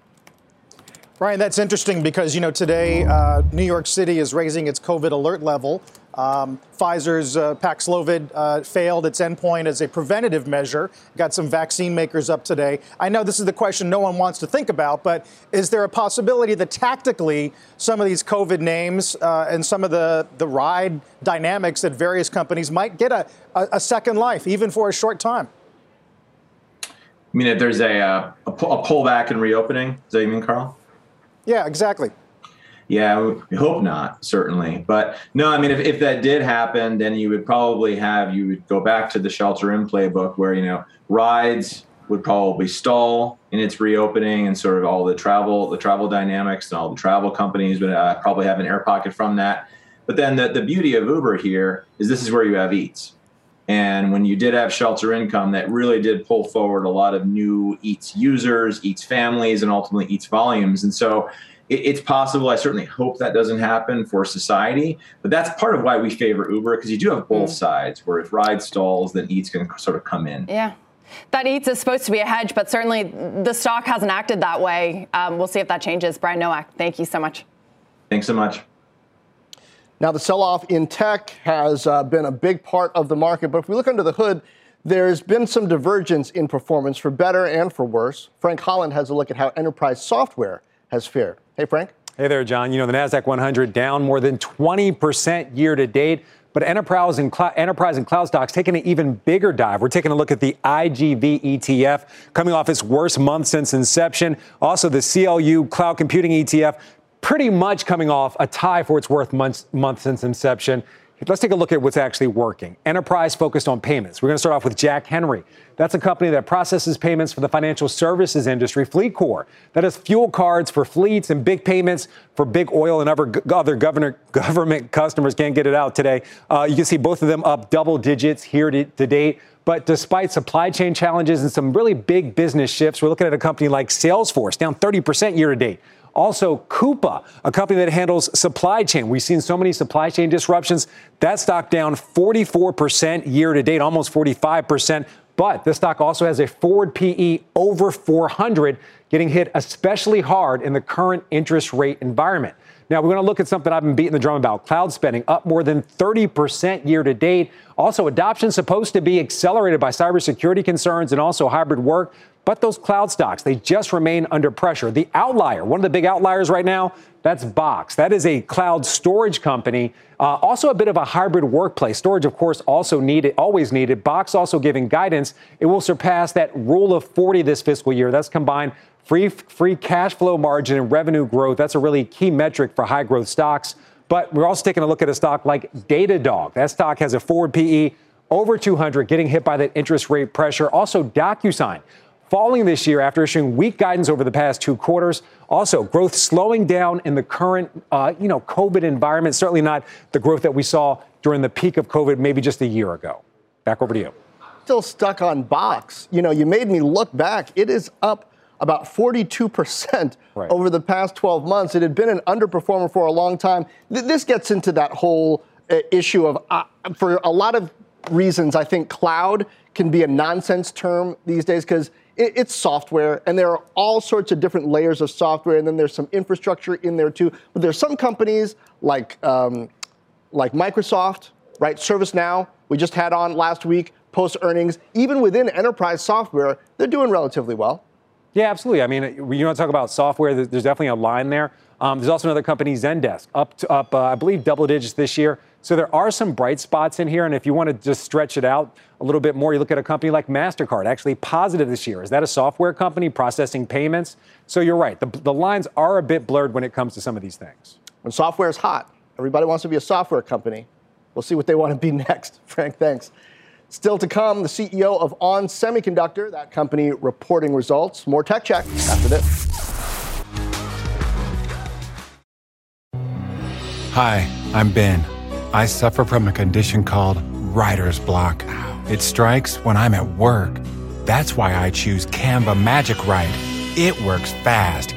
Ryan, 1.19 1.39
that's 1.39 1.59
interesting 1.59 2.03
because, 2.03 2.35
you 2.35 2.41
know, 2.41 2.51
today 2.51 3.05
uh, 3.05 3.43
New 3.53 3.63
York 3.63 3.87
City 3.87 4.19
is 4.19 4.33
raising 4.33 4.67
its 4.67 4.81
COVID 4.81 5.13
alert 5.13 5.43
level. 5.43 5.83
Um, 6.15 6.59
Pfizer's 6.77 7.37
uh, 7.37 7.55
Paxlovid 7.55 8.31
uh, 8.35 8.63
failed 8.63 9.07
its 9.07 9.21
endpoint 9.21 9.67
as 9.67 9.81
a 9.81 9.89
preventative 9.89 10.47
measure. 10.47 10.91
Got 11.17 11.33
some 11.33 11.49
vaccine 11.49 11.95
makers 11.95 12.29
up 12.29 12.45
today. 12.45 12.81
I 12.99 13.09
know 13.09 13.23
this 13.23 13.39
is 13.39 13.47
the 13.47 13.53
question 13.53 13.89
no 13.89 14.01
one 14.01 14.19
wants 14.19 14.39
to 14.41 14.47
think 14.47 14.69
about, 14.69 15.05
but 15.05 15.27
is 15.53 15.71
there 15.71 15.85
a 15.85 15.89
possibility 15.89 16.55
that 16.55 16.71
tactically 16.71 17.53
some 17.77 18.01
of 18.01 18.07
these 18.07 18.23
COVID 18.23 18.61
names 18.61 19.17
uh, 19.17 19.47
and 19.49 19.65
some 19.65 19.85
of 19.85 19.91
the, 19.91 20.27
the 20.39 20.49
ride 20.49 21.01
dynamics 21.23 21.85
at 21.85 21.93
various 21.93 22.29
companies 22.29 22.71
might 22.71 22.99
get 22.99 23.13
a, 23.13 23.27
a, 23.55 23.69
a 23.73 23.81
second 23.81 24.17
life, 24.17 24.47
even 24.47 24.71
for 24.71 24.89
a 24.89 24.93
short 24.93 25.21
time? 25.21 25.49
I 26.83 26.89
mean, 27.33 27.47
if 27.47 27.61
there's 27.61 27.81
a, 27.81 28.01
uh, 28.01 28.33
a, 28.47 28.51
a 28.51 28.83
pullback 28.83 29.31
and 29.31 29.41
reopening, 29.41 29.93
does 29.93 30.13
that 30.13 30.23
you 30.23 30.29
mean, 30.29 30.43
Carl? 30.43 30.77
Yeah, 31.47 31.67
exactly. 31.67 32.11
Yeah, 32.91 33.35
we 33.49 33.57
hope 33.57 33.85
not, 33.85 34.25
certainly. 34.25 34.85
But 34.85 35.17
no, 35.33 35.49
I 35.49 35.59
mean, 35.59 35.71
if, 35.71 35.79
if 35.79 36.01
that 36.01 36.23
did 36.23 36.43
happen, 36.43 36.99
then 36.99 37.15
you 37.15 37.31
would 37.31 37.47
probably 37.47 37.95
have, 37.95 38.35
you 38.35 38.49
would 38.49 38.67
go 38.67 38.81
back 38.81 39.09
to 39.11 39.21
the 39.21 39.31
shelter 39.31 39.73
in 39.73 39.89
playbook 39.89 40.37
where, 40.39 40.55
you 40.55 40.65
know, 40.65 40.85
rides 41.09 41.87
would 42.09 42.25
probably 42.25 42.67
stall 42.67 43.39
in 43.53 43.61
its 43.61 43.79
reopening 43.79 44.49
and 44.49 44.59
sort 44.59 44.79
of 44.79 44.85
all 44.85 45.05
the 45.05 45.15
travel, 45.15 45.71
the 45.71 45.79
travel 45.79 46.09
dynamics 46.09 46.73
and 46.73 46.81
all 46.81 46.91
the 46.91 47.01
travel 47.01 47.31
companies 47.31 47.81
would 47.81 47.91
uh, 47.91 48.17
probably 48.23 48.45
have 48.45 48.59
an 48.59 48.67
air 48.67 48.81
pocket 48.81 49.15
from 49.15 49.37
that. 49.37 49.69
But 50.07 50.17
then 50.17 50.35
the, 50.35 50.49
the 50.49 50.63
beauty 50.63 50.97
of 50.97 51.05
Uber 51.05 51.37
here 51.37 51.87
is 52.01 52.09
this 52.09 52.25
is 52.25 52.33
where 52.33 52.45
you 52.45 52.57
have 52.57 52.73
Eats. 52.73 53.15
And 53.69 54.11
when 54.11 54.25
you 54.25 54.35
did 54.35 54.53
have 54.53 54.73
shelter 54.73 55.13
income, 55.13 55.53
that 55.53 55.71
really 55.71 56.03
did 56.03 56.27
pull 56.27 56.43
forward 56.43 56.87
a 56.87 56.91
lot 56.91 57.15
of 57.15 57.25
new 57.25 57.79
Eats 57.83 58.17
users, 58.17 58.85
Eats 58.85 59.05
families, 59.05 59.63
and 59.63 59.71
ultimately 59.71 60.13
Eats 60.13 60.27
volumes. 60.27 60.83
And 60.83 60.93
so 60.93 61.31
it, 61.71 61.77
it's 61.77 62.01
possible. 62.01 62.51
I 62.51 62.57
certainly 62.57 62.85
hope 62.85 63.19
that 63.19 63.33
doesn't 63.33 63.59
happen 63.59 64.05
for 64.05 64.25
society. 64.25 64.99
But 65.23 65.31
that's 65.31 65.59
part 65.59 65.75
of 65.75 65.83
why 65.83 65.97
we 65.97 66.11
favor 66.11 66.51
Uber 66.51 66.77
because 66.77 66.91
you 66.91 66.99
do 66.99 67.11
have 67.11 67.29
both 67.29 67.49
mm. 67.49 67.55
sides 67.55 68.07
where 68.07 68.19
if 68.19 68.33
ride 68.33 68.61
stalls, 68.61 69.15
then 69.15 69.27
Eats 69.31 69.49
can 69.49 69.71
sort 69.79 69.97
of 69.97 70.05
come 70.05 70.27
in. 70.27 70.45
Yeah. 70.49 70.75
That 71.33 71.47
EATS 71.47 71.69
is 71.69 71.79
supposed 71.81 72.05
to 72.05 72.13
be 72.13 72.21
a 72.21 72.27
hedge, 72.27 72.55
but 72.55 72.71
certainly 72.71 73.05
the 73.05 73.53
stock 73.53 73.85
hasn't 73.85 74.13
acted 74.13 74.41
that 74.43 74.61
way. 74.61 75.09
Um, 75.13 75.39
we'll 75.39 75.49
see 75.49 75.59
if 75.59 75.69
that 75.69 75.83
changes. 75.83 76.19
Brian 76.19 76.39
Nowak, 76.39 76.73
thank 76.75 76.99
you 76.99 77.05
so 77.05 77.19
much. 77.19 77.45
Thanks 78.09 78.27
so 78.27 78.35
much. 78.35 78.61
Now, 79.99 80.13
the 80.13 80.21
sell 80.21 80.41
off 80.41 80.65
in 80.71 80.87
tech 80.87 81.31
has 81.43 81.87
uh, 81.87 82.03
been 82.05 82.25
a 82.25 82.31
big 82.31 82.63
part 82.63 82.93
of 82.95 83.09
the 83.09 83.17
market, 83.17 83.49
but 83.49 83.59
if 83.59 83.69
we 83.69 83.75
look 83.75 83.89
under 83.89 84.03
the 84.03 84.13
hood, 84.13 84.41
there's 84.85 85.21
been 85.21 85.47
some 85.47 85.69
divergence 85.69 86.31
in 86.31 86.49
performance 86.49 86.97
for 86.97 87.11
better 87.11 87.45
and 87.45 87.73
for 87.73 87.85
worse. 87.85 88.31
Frank 88.39 88.61
Holland 88.61 88.93
has 88.95 89.11
a 89.11 89.15
look 89.15 89.31
at 89.31 89.37
how 89.37 89.49
enterprise 89.57 90.03
software 90.03 90.63
has 90.91 91.07
fared. 91.07 91.39
Hey, 91.57 91.67
Frank. 91.67 91.91
Hey 92.17 92.29
there, 92.29 92.45
John. 92.45 92.73
You 92.73 92.79
know, 92.79 92.87
the 92.87 92.93
NASDAQ 92.93 93.27
100 93.27 93.73
down 93.73 94.03
more 94.03 94.21
than 94.21 94.37
20% 94.37 95.57
year 95.57 95.75
to 95.75 95.87
date. 95.87 96.25
But 96.53 96.65
enterprise 96.65 97.19
and, 97.19 97.33
cl- 97.33 97.53
enterprise 97.57 97.97
and 97.97 98.07
cloud 98.07 98.25
stocks 98.25 98.53
taking 98.53 98.77
an 98.77 98.85
even 98.85 99.15
bigger 99.15 99.53
dive. 99.53 99.81
We're 99.81 99.89
taking 99.89 100.11
a 100.11 100.17
look 100.17 100.33
at 100.33 100.41
the 100.41 100.57
IGV 100.65 101.43
ETF 101.43 102.09
coming 102.35 102.53
off 102.53 102.69
its 102.69 102.83
worst 102.83 103.21
month 103.21 103.47
since 103.47 103.73
inception. 103.73 104.37
Also, 104.61 104.89
the 104.89 105.01
CLOU 105.01 105.67
cloud 105.67 105.97
computing 105.97 106.33
ETF 106.33 106.81
pretty 107.21 107.51
much 107.51 107.87
coming 107.87 108.11
off 108.11 108.37
a 108.41 108.47
tie 108.47 108.83
for 108.83 108.99
its 108.99 109.09
worst 109.09 109.33
month, 109.33 109.73
month 109.73 110.03
since 110.03 110.25
inception. 110.25 110.83
Let's 111.29 111.41
take 111.41 111.53
a 111.53 111.57
look 111.57 111.71
at 111.71 111.81
what's 111.81 111.99
actually 111.99 112.29
working. 112.29 112.77
Enterprise 112.87 113.35
focused 113.35 113.69
on 113.69 113.81
payments. 113.81 114.23
We're 114.23 114.31
going 114.31 114.37
to 114.37 114.41
start 114.41 114.55
off 114.55 114.65
with 114.65 114.75
Jack 114.75 115.07
Henry. 115.07 115.45
That's 115.81 115.95
a 115.95 115.99
company 115.99 116.29
that 116.33 116.45
processes 116.45 116.99
payments 116.99 117.33
for 117.33 117.41
the 117.41 117.49
financial 117.49 117.89
services 117.89 118.47
industry, 118.47 118.85
FleetCor. 118.85 119.47
That 119.73 119.83
has 119.83 119.97
fuel 119.97 120.31
cards 120.31 120.71
for 120.71 120.85
fleets 120.85 121.31
and 121.31 121.43
big 121.43 121.65
payments 121.65 122.07
for 122.35 122.45
big 122.45 122.71
oil 122.71 123.01
and 123.01 123.09
other, 123.09 123.33
other 123.51 123.77
governor, 123.77 124.19
government 124.33 124.93
customers. 124.93 125.35
Can't 125.35 125.55
get 125.55 125.67
it 125.67 125.75
out 125.75 125.95
today. 125.95 126.21
Uh, 126.51 126.67
you 126.69 126.77
can 126.77 126.85
see 126.85 126.99
both 126.99 127.23
of 127.23 127.29
them 127.29 127.43
up 127.45 127.71
double 127.71 127.97
digits 127.97 128.43
here 128.43 128.71
to, 128.71 128.85
to 128.85 129.07
date. 129.07 129.41
But 129.65 129.87
despite 129.87 130.31
supply 130.31 130.69
chain 130.69 130.93
challenges 130.93 131.41
and 131.41 131.51
some 131.51 131.73
really 131.73 131.95
big 131.95 132.35
business 132.35 132.71
shifts, 132.71 133.01
we're 133.01 133.09
looking 133.09 133.27
at 133.27 133.33
a 133.33 133.39
company 133.39 133.69
like 133.69 133.89
Salesforce 133.89 134.59
down 134.59 134.75
30% 134.75 135.39
year 135.39 135.49
to 135.49 135.57
date. 135.57 135.81
Also, 136.15 136.59
Coupa, 136.69 137.25
a 137.45 137.53
company 137.53 137.79
that 137.79 137.91
handles 137.91 138.37
supply 138.39 138.83
chain. 138.83 139.09
We've 139.09 139.23
seen 139.23 139.41
so 139.41 139.57
many 139.57 139.73
supply 139.73 140.11
chain 140.11 140.29
disruptions. 140.29 140.89
That 141.21 141.39
stock 141.39 141.71
down 141.71 141.95
44% 141.95 143.27
year 143.27 143.53
to 143.53 143.63
date, 143.63 143.81
almost 143.81 144.13
45%. 144.13 145.07
But 145.41 145.65
this 145.65 145.79
stock 145.79 146.03
also 146.03 146.27
has 146.27 146.39
a 146.39 146.47
forward 146.47 146.95
PE 146.95 147.39
over 147.57 147.91
400, 147.91 148.77
getting 149.09 149.31
hit 149.31 149.51
especially 149.55 150.21
hard 150.21 150.61
in 150.61 150.75
the 150.75 150.83
current 150.83 151.25
interest 151.31 151.73
rate 151.73 151.97
environment. 152.03 152.55
Now, 152.91 153.01
we're 153.01 153.11
going 153.11 153.23
to 153.23 153.27
look 153.27 153.39
at 153.39 153.47
something 153.47 153.73
I've 153.73 153.85
been 153.85 153.95
beating 153.95 154.13
the 154.13 154.19
drum 154.19 154.35
about 154.35 154.67
cloud 154.67 154.93
spending 154.93 155.23
up 155.29 155.47
more 155.47 155.63
than 155.63 155.83
30% 155.83 156.85
year 156.85 157.05
to 157.05 157.15
date. 157.15 157.53
Also, 157.79 158.09
adoption 158.09 158.51
supposed 158.51 158.93
to 158.95 159.01
be 159.01 159.21
accelerated 159.21 159.79
by 159.79 159.91
cybersecurity 159.91 160.65
concerns 160.65 161.13
and 161.13 161.21
also 161.21 161.49
hybrid 161.49 161.79
work. 161.79 162.13
But 162.45 162.61
those 162.61 162.79
cloud 162.79 163.13
stocks, 163.13 163.45
they 163.45 163.55
just 163.55 163.93
remain 163.93 164.27
under 164.33 164.51
pressure. 164.51 164.91
The 164.91 165.07
outlier, 165.15 165.65
one 165.65 165.79
of 165.79 165.83
the 165.83 165.91
big 165.91 166.05
outliers 166.05 166.51
right 166.51 166.65
now, 166.65 166.93
that's 167.23 167.45
Box. 167.45 167.95
That 167.95 168.13
is 168.13 168.27
a 168.27 168.41
cloud 168.41 168.85
storage 168.85 169.41
company, 169.41 169.95
uh, 170.19 170.37
also 170.37 170.71
a 170.71 170.75
bit 170.75 170.89
of 170.89 170.97
a 170.97 171.05
hybrid 171.05 171.45
workplace. 171.45 171.99
Storage, 171.99 172.25
of 172.25 172.37
course, 172.37 172.61
also 172.63 172.99
needed, 172.99 173.35
always 173.37 173.73
needed. 173.73 174.03
Box 174.03 174.35
also 174.35 174.59
giving 174.59 174.89
guidance. 174.89 175.35
It 175.61 175.67
will 175.67 175.83
surpass 175.83 176.33
that 176.33 176.51
rule 176.57 176.93
of 176.95 177.05
40 177.05 177.43
this 177.43 177.63
fiscal 177.63 177.93
year. 177.93 178.11
That's 178.11 178.31
combined 178.31 178.73
free 179.05 179.29
free 179.29 179.77
cash 179.77 180.15
flow 180.15 180.39
margin 180.39 180.79
and 180.79 180.91
revenue 180.91 181.27
growth. 181.27 181.57
That's 181.57 181.75
a 181.75 181.79
really 181.79 182.05
key 182.05 182.31
metric 182.31 182.73
for 182.75 182.85
high 182.85 183.05
growth 183.05 183.29
stocks. 183.29 183.75
But 184.09 184.33
we're 184.35 184.47
also 184.47 184.65
taking 184.65 184.83
a 184.83 184.87
look 184.87 185.03
at 185.03 185.09
a 185.09 185.15
stock 185.15 185.45
like 185.45 185.73
Datadog. 185.73 186.55
That 186.55 186.71
stock 186.71 186.99
has 186.99 187.15
a 187.15 187.21
forward 187.21 187.55
PE 187.55 187.93
over 188.29 188.59
200, 188.59 189.05
getting 189.05 189.29
hit 189.29 189.45
by 189.45 189.57
that 189.57 189.73
interest 189.75 190.11
rate 190.11 190.33
pressure. 190.33 190.69
Also, 190.71 191.03
DocuSign 191.03 191.83
falling 192.29 192.65
this 192.65 192.87
year 192.87 193.01
after 193.01 193.25
issuing 193.25 193.57
weak 193.57 193.77
guidance 193.77 194.09
over 194.09 194.23
the 194.23 194.31
past 194.31 194.61
two 194.63 194.77
quarters. 194.77 195.23
Also, 195.49 195.83
growth 195.83 196.15
slowing 196.15 196.65
down 196.65 197.01
in 197.05 197.17
the 197.17 197.23
current, 197.23 197.69
uh, 197.91 198.15
you 198.21 198.29
know, 198.29 198.41
COVID 198.41 198.83
environment. 198.83 199.35
Certainly 199.35 199.63
not 199.63 199.85
the 200.13 200.21
growth 200.21 200.43
that 200.43 200.55
we 200.55 200.63
saw 200.63 201.03
during 201.23 201.43
the 201.43 201.49
peak 201.49 201.77
of 201.77 201.89
COVID, 201.89 202.19
maybe 202.19 202.41
just 202.41 202.61
a 202.61 202.67
year 202.67 202.95
ago. 202.95 203.23
Back 203.65 203.83
over 203.83 203.93
to 203.93 204.01
you. 204.01 204.15
Still 204.65 204.83
stuck 204.83 205.21
on 205.21 205.43
Box. 205.43 206.09
You 206.13 206.23
know, 206.23 206.31
you 206.31 206.47
made 206.47 206.69
me 206.69 206.81
look 206.81 207.15
back. 207.17 207.51
It 207.57 207.69
is 207.69 207.91
up 208.03 208.30
about 208.61 208.85
42% 208.85 210.17
right. 210.35 210.51
over 210.51 210.71
the 210.71 210.81
past 210.81 211.17
12 211.17 211.47
months. 211.47 211.75
It 211.75 211.83
had 211.83 211.95
been 211.95 212.09
an 212.09 212.21
underperformer 212.27 212.93
for 212.93 213.07
a 213.07 213.13
long 213.13 213.39
time. 213.39 213.67
Th- 213.93 214.05
this 214.05 214.25
gets 214.25 214.51
into 214.51 214.71
that 214.73 214.93
whole 214.93 215.43
uh, 215.71 215.79
issue 215.91 216.27
of, 216.27 216.45
uh, 216.51 216.65
for 216.95 217.21
a 217.25 217.31
lot 217.31 217.55
of 217.55 217.71
reasons, 218.11 218.55
I 218.55 218.65
think 218.65 218.89
cloud 218.89 219.47
can 219.75 219.91
be 219.91 220.03
a 220.03 220.07
nonsense 220.07 220.73
term 220.73 221.17
these 221.27 221.45
days 221.45 221.65
because 221.65 221.91
it, 222.17 222.33
it's 222.37 222.55
software, 222.55 223.23
and 223.27 223.39
there 223.39 223.51
are 223.51 223.63
all 223.75 224.01
sorts 224.01 224.33
of 224.33 224.41
different 224.41 224.67
layers 224.67 225.01
of 225.01 225.11
software, 225.11 225.59
and 225.59 225.67
then 225.67 225.77
there's 225.77 225.95
some 225.95 226.09
infrastructure 226.13 226.75
in 226.77 226.97
there 226.97 227.11
too. 227.11 227.33
But 227.53 227.63
there's 227.63 227.79
some 227.79 227.97
companies 227.97 228.57
like 228.83 229.23
um, 229.25 229.69
like 230.33 230.53
Microsoft, 230.53 231.31
right? 231.59 231.77
ServiceNow, 231.77 232.47
we 232.69 232.77
just 232.77 232.95
had 232.95 233.13
on 233.13 233.35
last 233.35 233.65
week 233.65 233.93
post 234.13 234.37
earnings. 234.43 234.79
Even 234.95 235.21
within 235.21 235.49
enterprise 235.51 236.03
software, 236.03 236.59
they're 236.77 236.87
doing 236.87 237.11
relatively 237.11 237.55
well. 237.55 237.85
Yeah, 238.33 238.51
absolutely. 238.51 238.83
I 238.83 238.87
mean, 238.87 239.03
you 239.03 239.47
want 239.47 239.57
to 239.57 239.63
talk 239.63 239.71
about 239.71 239.91
software? 239.91 240.35
There's 240.35 240.63
definitely 240.63 240.89
a 240.89 240.95
line 240.95 241.31
there. 241.31 241.53
Um, 241.81 241.99
there's 241.99 242.11
also 242.11 242.29
another 242.29 242.43
company, 242.43 242.75
Zendesk, 242.75 243.27
up 243.35 243.57
to, 243.59 243.71
up, 243.71 243.95
uh, 243.95 244.03
I 244.05 244.15
believe, 244.15 244.45
double 244.45 244.67
digits 244.67 244.93
this 244.93 245.17
year. 245.17 245.41
So 245.63 245.77
there 245.77 245.93
are 245.95 246.11
some 246.11 246.33
bright 246.33 246.61
spots 246.61 247.01
in 247.01 247.09
here. 247.09 247.25
And 247.25 247.35
if 247.35 247.47
you 247.47 247.55
want 247.55 247.69
to 247.69 247.73
just 247.73 248.05
stretch 248.05 248.37
it 248.37 248.45
out 248.45 248.77
a 249.01 249.05
little 249.05 249.21
bit 249.21 249.35
more, 249.35 249.53
you 249.53 249.59
look 249.59 249.71
at 249.71 249.79
a 249.79 249.83
company 249.83 250.11
like 250.11 250.27
MasterCard, 250.27 250.87
actually 250.87 251.15
positive 251.17 251.69
this 251.69 251.87
year. 251.87 252.03
Is 252.03 252.11
that 252.11 252.23
a 252.23 252.27
software 252.27 252.73
company 252.73 253.09
processing 253.09 253.67
payments? 253.67 254.17
So 254.47 254.61
you're 254.61 254.77
right. 254.77 255.01
The, 255.01 255.07
the 255.07 255.33
lines 255.33 255.67
are 255.77 255.99
a 255.99 256.03
bit 256.03 256.27
blurred 256.27 256.53
when 256.53 256.65
it 256.65 256.73
comes 256.73 256.95
to 256.95 257.01
some 257.01 257.17
of 257.17 257.23
these 257.23 257.37
things. 257.37 257.79
When 258.03 258.13
software 258.13 258.49
is 258.49 258.59
hot, 258.59 258.95
everybody 259.19 259.47
wants 259.47 259.63
to 259.63 259.69
be 259.69 259.77
a 259.77 259.81
software 259.81 260.23
company. 260.23 260.67
We'll 261.15 261.23
see 261.23 261.35
what 261.35 261.47
they 261.47 261.55
want 261.55 261.73
to 261.73 261.79
be 261.79 261.91
next. 262.09 262.41
Frank, 262.47 262.77
thanks. 262.77 263.11
Still 263.73 263.99
to 263.99 264.09
come, 264.09 264.43
the 264.43 264.49
CEO 264.49 265.01
of 265.01 265.15
On 265.21 265.47
Semiconductor, 265.47 266.29
that 266.33 266.51
company 266.51 266.91
reporting 266.91 267.55
results. 267.55 268.05
More 268.05 268.25
tech 268.25 268.43
check 268.43 268.67
after 268.67 269.09
this. 269.09 269.47
Hi, 273.93 274.29
I'm 274.53 274.73
Ben. 274.73 275.05
I 275.53 275.67
suffer 275.67 276.05
from 276.05 276.27
a 276.27 276.33
condition 276.33 276.83
called 276.83 277.23
writer's 277.55 278.01
block. 278.01 278.43
It 278.89 279.03
strikes 279.03 279.57
when 279.59 279.77
I'm 279.77 279.95
at 279.95 280.17
work. 280.17 280.59
That's 281.05 281.37
why 281.37 281.55
I 281.55 281.71
choose 281.71 282.07
Canva 282.07 282.61
Magic 282.61 283.07
Write. 283.07 283.31
It 283.77 284.01
works 284.03 284.33
fast, 284.43 284.97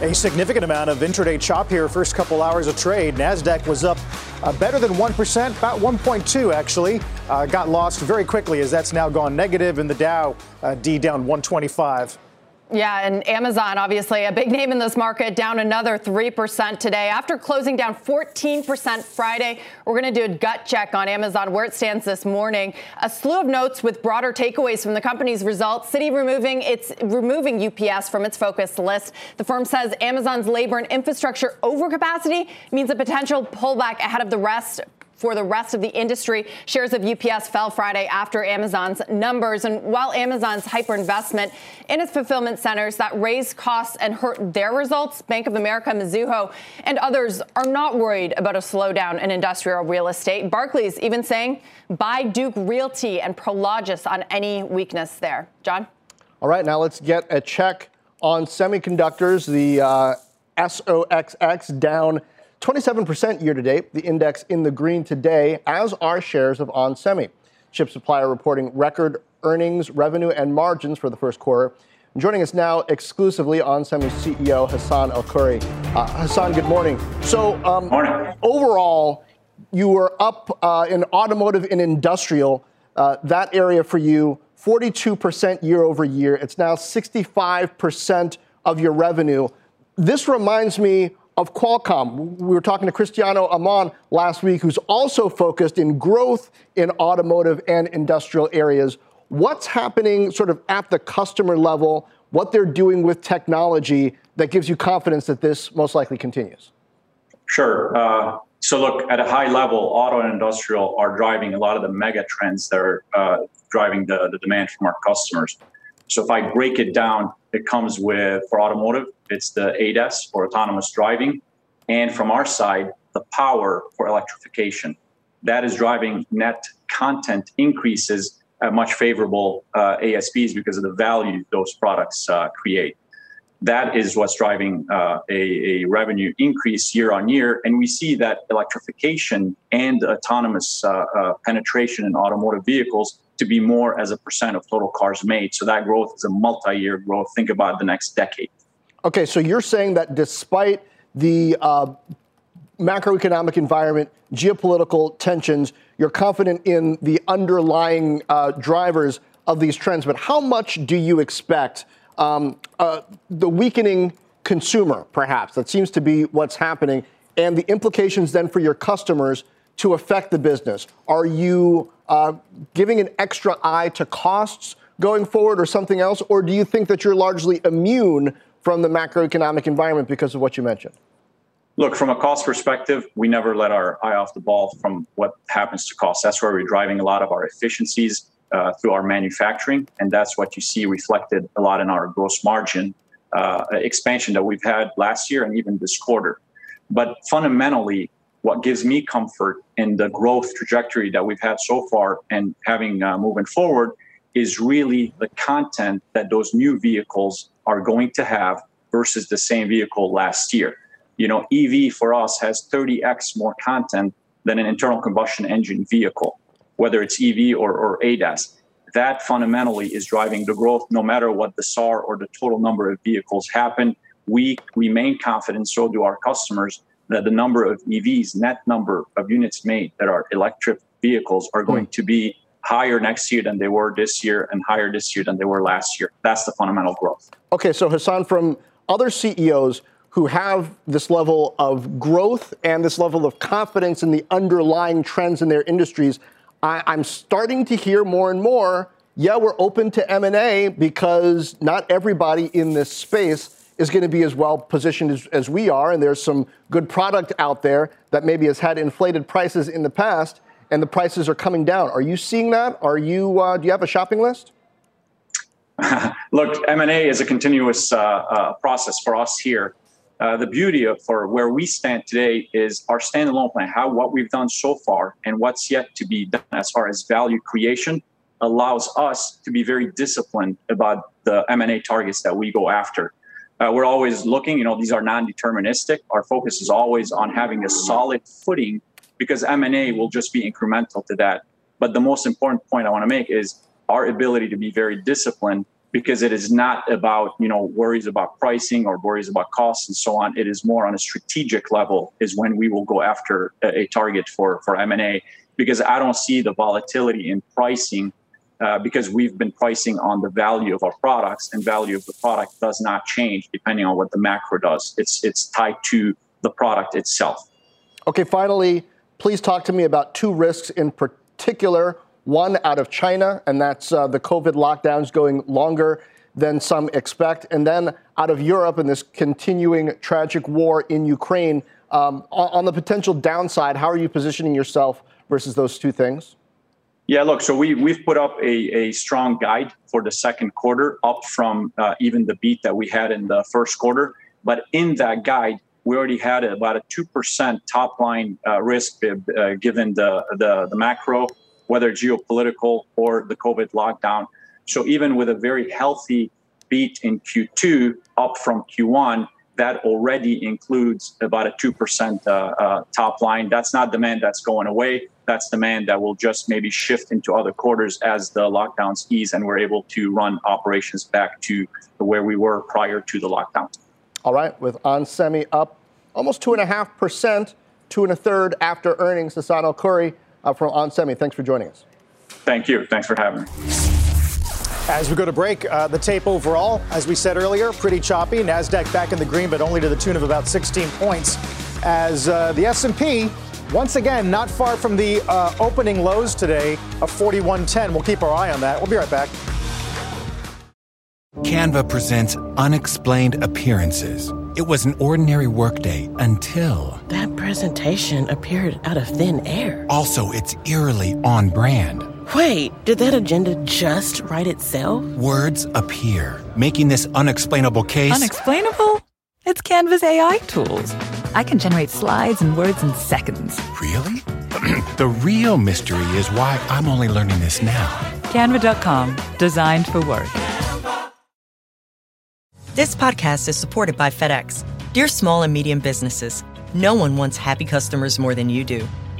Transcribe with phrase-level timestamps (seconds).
[0.00, 3.16] A significant amount of intraday chop here, first couple hours of trade.
[3.16, 3.98] NASDAQ was up
[4.44, 7.00] uh, better than 1%, about 1.2 actually.
[7.28, 10.98] Uh, got lost very quickly as that's now gone negative, and the Dow uh, D
[10.98, 12.16] down 125.
[12.70, 17.08] Yeah, and Amazon, obviously a big name in this market, down another 3% today.
[17.08, 21.64] After closing down 14% Friday, we're going to do a gut check on Amazon, where
[21.64, 22.74] it stands this morning.
[23.00, 25.90] A slew of notes with broader takeaways from the company's results.
[25.90, 29.14] Citi removing its removing UPS from its focus list.
[29.38, 34.38] The firm says Amazon's labor and infrastructure overcapacity means a potential pullback ahead of the
[34.38, 34.82] rest
[35.18, 36.46] for the rest of the industry.
[36.64, 39.64] Shares of UPS fell Friday after Amazon's numbers.
[39.64, 41.52] And while Amazon's hyperinvestment
[41.88, 46.52] in its fulfillment centers that raised costs and hurt their results, Bank of America, Mizuho,
[46.84, 50.50] and others are not worried about a slowdown in industrial real estate.
[50.50, 55.48] Barclays even saying buy Duke Realty and Prologis on any weakness there.
[55.62, 55.86] John?
[56.40, 59.46] All right, now let's get a check on semiconductors.
[59.46, 60.14] The uh,
[60.56, 62.20] SOXX down
[62.60, 67.30] 27% year to date, the index in the green today, as are shares of onsemi.
[67.70, 71.74] Chip supplier reporting record earnings, revenue, and margins for the first quarter.
[72.16, 75.62] Joining us now exclusively onsemi CEO Hassane El-Khoury.
[75.94, 76.98] Uh, Hassane, good morning.
[77.22, 78.34] So, um, morning.
[78.42, 79.24] overall,
[79.70, 82.64] you were up uh, in automotive and industrial,
[82.96, 86.34] uh, that area for you, 42% year over year.
[86.34, 89.48] It's now 65% of your revenue.
[89.96, 92.36] This reminds me of Qualcomm.
[92.36, 97.60] We were talking to Cristiano Amon last week, who's also focused in growth in automotive
[97.68, 98.98] and industrial areas.
[99.28, 104.68] What's happening sort of at the customer level, what they're doing with technology that gives
[104.68, 106.72] you confidence that this most likely continues?
[107.46, 107.96] Sure.
[107.96, 111.82] Uh, so, look, at a high level, auto and industrial are driving a lot of
[111.82, 113.38] the mega trends that are uh,
[113.70, 115.56] driving the, the demand from our customers.
[116.08, 120.46] So, if I break it down, it comes with, for automotive, it's the ADAS for
[120.46, 121.40] autonomous driving.
[121.88, 124.96] And from our side, the power for electrification.
[125.42, 131.44] That is driving net content increases at much favorable uh, ASPs because of the value
[131.50, 132.96] those products uh, create.
[133.62, 137.60] That is what's driving uh, a, a, revenue increase year on year.
[137.64, 143.60] And we see that electrification and autonomous uh, uh, penetration in automotive vehicles to be
[143.60, 145.54] more as a percent of total cars made.
[145.54, 147.28] So that growth is a multi year growth.
[147.34, 148.50] Think about the next decade.
[149.04, 150.82] Okay, so you're saying that despite
[151.14, 151.86] the uh,
[152.78, 160.04] macroeconomic environment, geopolitical tensions, you're confident in the underlying uh, drivers of these trends.
[160.04, 161.86] But how much do you expect
[162.18, 164.12] um, uh, the weakening
[164.44, 167.04] consumer, perhaps, that seems to be what's happening,
[167.36, 169.44] and the implications then for your customers
[169.78, 170.86] to affect the business?
[171.06, 172.34] Are you uh,
[172.74, 176.22] giving an extra eye to costs going forward or something else?
[176.28, 180.56] Or do you think that you're largely immune from the macroeconomic environment because of what
[180.56, 180.94] you mentioned?
[181.76, 185.34] Look, from a cost perspective, we never let our eye off the ball from what
[185.48, 186.24] happens to costs.
[186.24, 189.86] That's where we're driving a lot of our efficiencies uh, through our manufacturing.
[190.00, 192.94] And that's what you see reflected a lot in our gross margin
[193.32, 196.40] uh, expansion that we've had last year and even this quarter.
[196.90, 198.10] But fundamentally,
[198.42, 203.02] what gives me comfort in the growth trajectory that we've had so far and having
[203.02, 203.92] uh, moving forward
[204.34, 209.68] is really the content that those new vehicles are going to have versus the same
[209.68, 210.76] vehicle last year.
[211.16, 216.38] You know, EV for us has 30x more content than an internal combustion engine vehicle,
[216.76, 218.54] whether it's EV or, or ADAS.
[218.94, 222.90] That fundamentally is driving the growth no matter what the SAAR or the total number
[222.90, 223.96] of vehicles happen.
[224.26, 229.30] We remain confident, so do our customers, that the number of EVs, net number of
[229.30, 231.92] units made that are electric vehicles, are going mm.
[231.92, 235.38] to be higher next year than they were this year and higher this year than
[235.38, 236.12] they were last year.
[236.22, 237.30] That's the fundamental growth.
[237.52, 243.24] Okay, so Hassane, from other CEOs who have this level of growth and this level
[243.24, 246.18] of confidence in the underlying trends in their industries,
[246.62, 248.90] I, I'm starting to hear more and more.
[249.16, 254.22] Yeah, we're open to M&A because not everybody in this space is going to be
[254.24, 258.24] as well positioned as, as we are, and there's some good product out there that
[258.24, 261.88] maybe has had inflated prices in the past, and the prices are coming down.
[261.90, 262.78] Are you seeing that?
[262.82, 263.40] Are you?
[263.40, 264.52] Uh, do you have a shopping list?
[266.32, 269.74] Look, M&A is a continuous uh, uh, process for us here.
[270.20, 273.68] Uh, the beauty of for where we stand today is our standalone plan.
[273.68, 277.04] How what we've done so far and what's yet to be done as far as
[277.04, 278.02] value creation
[278.40, 283.12] allows us to be very disciplined about the M&A targets that we go after.
[283.60, 285.98] Uh, we're always looking, you know, these are non-deterministic.
[286.10, 288.80] Our focus is always on having a solid footing
[289.16, 291.42] because M&A will just be incremental to that.
[291.80, 295.02] But the most important point I want to make is our ability to be very
[295.02, 299.88] disciplined because it is not about, you know, worries about pricing or worries about costs
[299.88, 300.36] and so on.
[300.36, 303.86] It is more on a strategic level is when we will go after a, a
[303.88, 305.22] target for, for M&A
[305.56, 308.12] because I don't see the volatility in pricing
[308.60, 312.12] uh, because we've been pricing on the value of our products, and value of the
[312.20, 314.94] product does not change depending on what the macro does.
[314.98, 317.48] It's it's tied to the product itself.
[318.06, 318.84] Okay, finally,
[319.18, 321.98] please talk to me about two risks in particular.
[322.24, 326.02] One out of China, and that's uh, the COVID lockdowns going longer
[326.34, 331.62] than some expect, and then out of Europe and this continuing tragic war in Ukraine.
[331.90, 336.36] Um, on, on the potential downside, how are you positioning yourself versus those two things?
[337.08, 340.98] Yeah, look, so we, we've put up a, a strong guide for the second quarter,
[341.02, 344.14] up from uh, even the beat that we had in the first quarter.
[344.44, 349.54] But in that guide, we already had about a 2% top line uh, risk uh,
[349.54, 351.26] given the, the, the macro,
[351.68, 354.26] whether geopolitical or the COVID lockdown.
[354.66, 356.30] So even with a very healthy
[356.68, 359.26] beat in Q2 up from Q1,
[359.58, 363.48] that already includes about a 2% uh, uh, top line.
[363.48, 365.08] That's not demand that's going away.
[365.26, 369.44] That's demand that will just maybe shift into other quarters as the lockdowns ease and
[369.44, 371.66] we're able to run operations back to
[371.98, 373.68] where we were prior to the lockdown.
[374.24, 375.76] All right, with onsemi up
[376.14, 377.54] almost 2.5%,
[377.88, 379.34] two and a third after earnings.
[379.34, 381.84] Hassane El-Khoury uh, from onsemi, thanks for joining us.
[382.28, 382.86] Thank you.
[382.86, 383.87] Thanks for having me.
[384.88, 388.38] As we go to break, uh, the tape overall, as we said earlier, pretty choppy.
[388.38, 391.36] Nasdaq back in the green, but only to the tune of about 16 points.
[391.84, 393.28] As uh, the S&P,
[393.70, 397.92] once again, not far from the uh, opening lows today of 4110.
[397.92, 398.80] We'll keep our eye on that.
[398.80, 399.28] We'll be right back.
[401.42, 404.32] Canva presents unexplained appearances.
[404.56, 409.86] It was an ordinary workday until that presentation appeared out of thin air.
[409.90, 412.17] Also, it's eerily on brand.
[412.34, 415.02] Wait, did that agenda just write itself?
[415.16, 419.00] Words appear, making this unexplainable case unexplainable.
[419.46, 420.92] It's Canva's AI tools.
[421.34, 423.58] I can generate slides and words in seconds.
[423.80, 424.20] Really?
[424.98, 427.86] the real mystery is why I'm only learning this now.
[428.24, 430.28] Canva.com, designed for work.
[432.74, 434.64] This podcast is supported by FedEx.
[434.92, 438.86] Dear small and medium businesses, no one wants happy customers more than you do.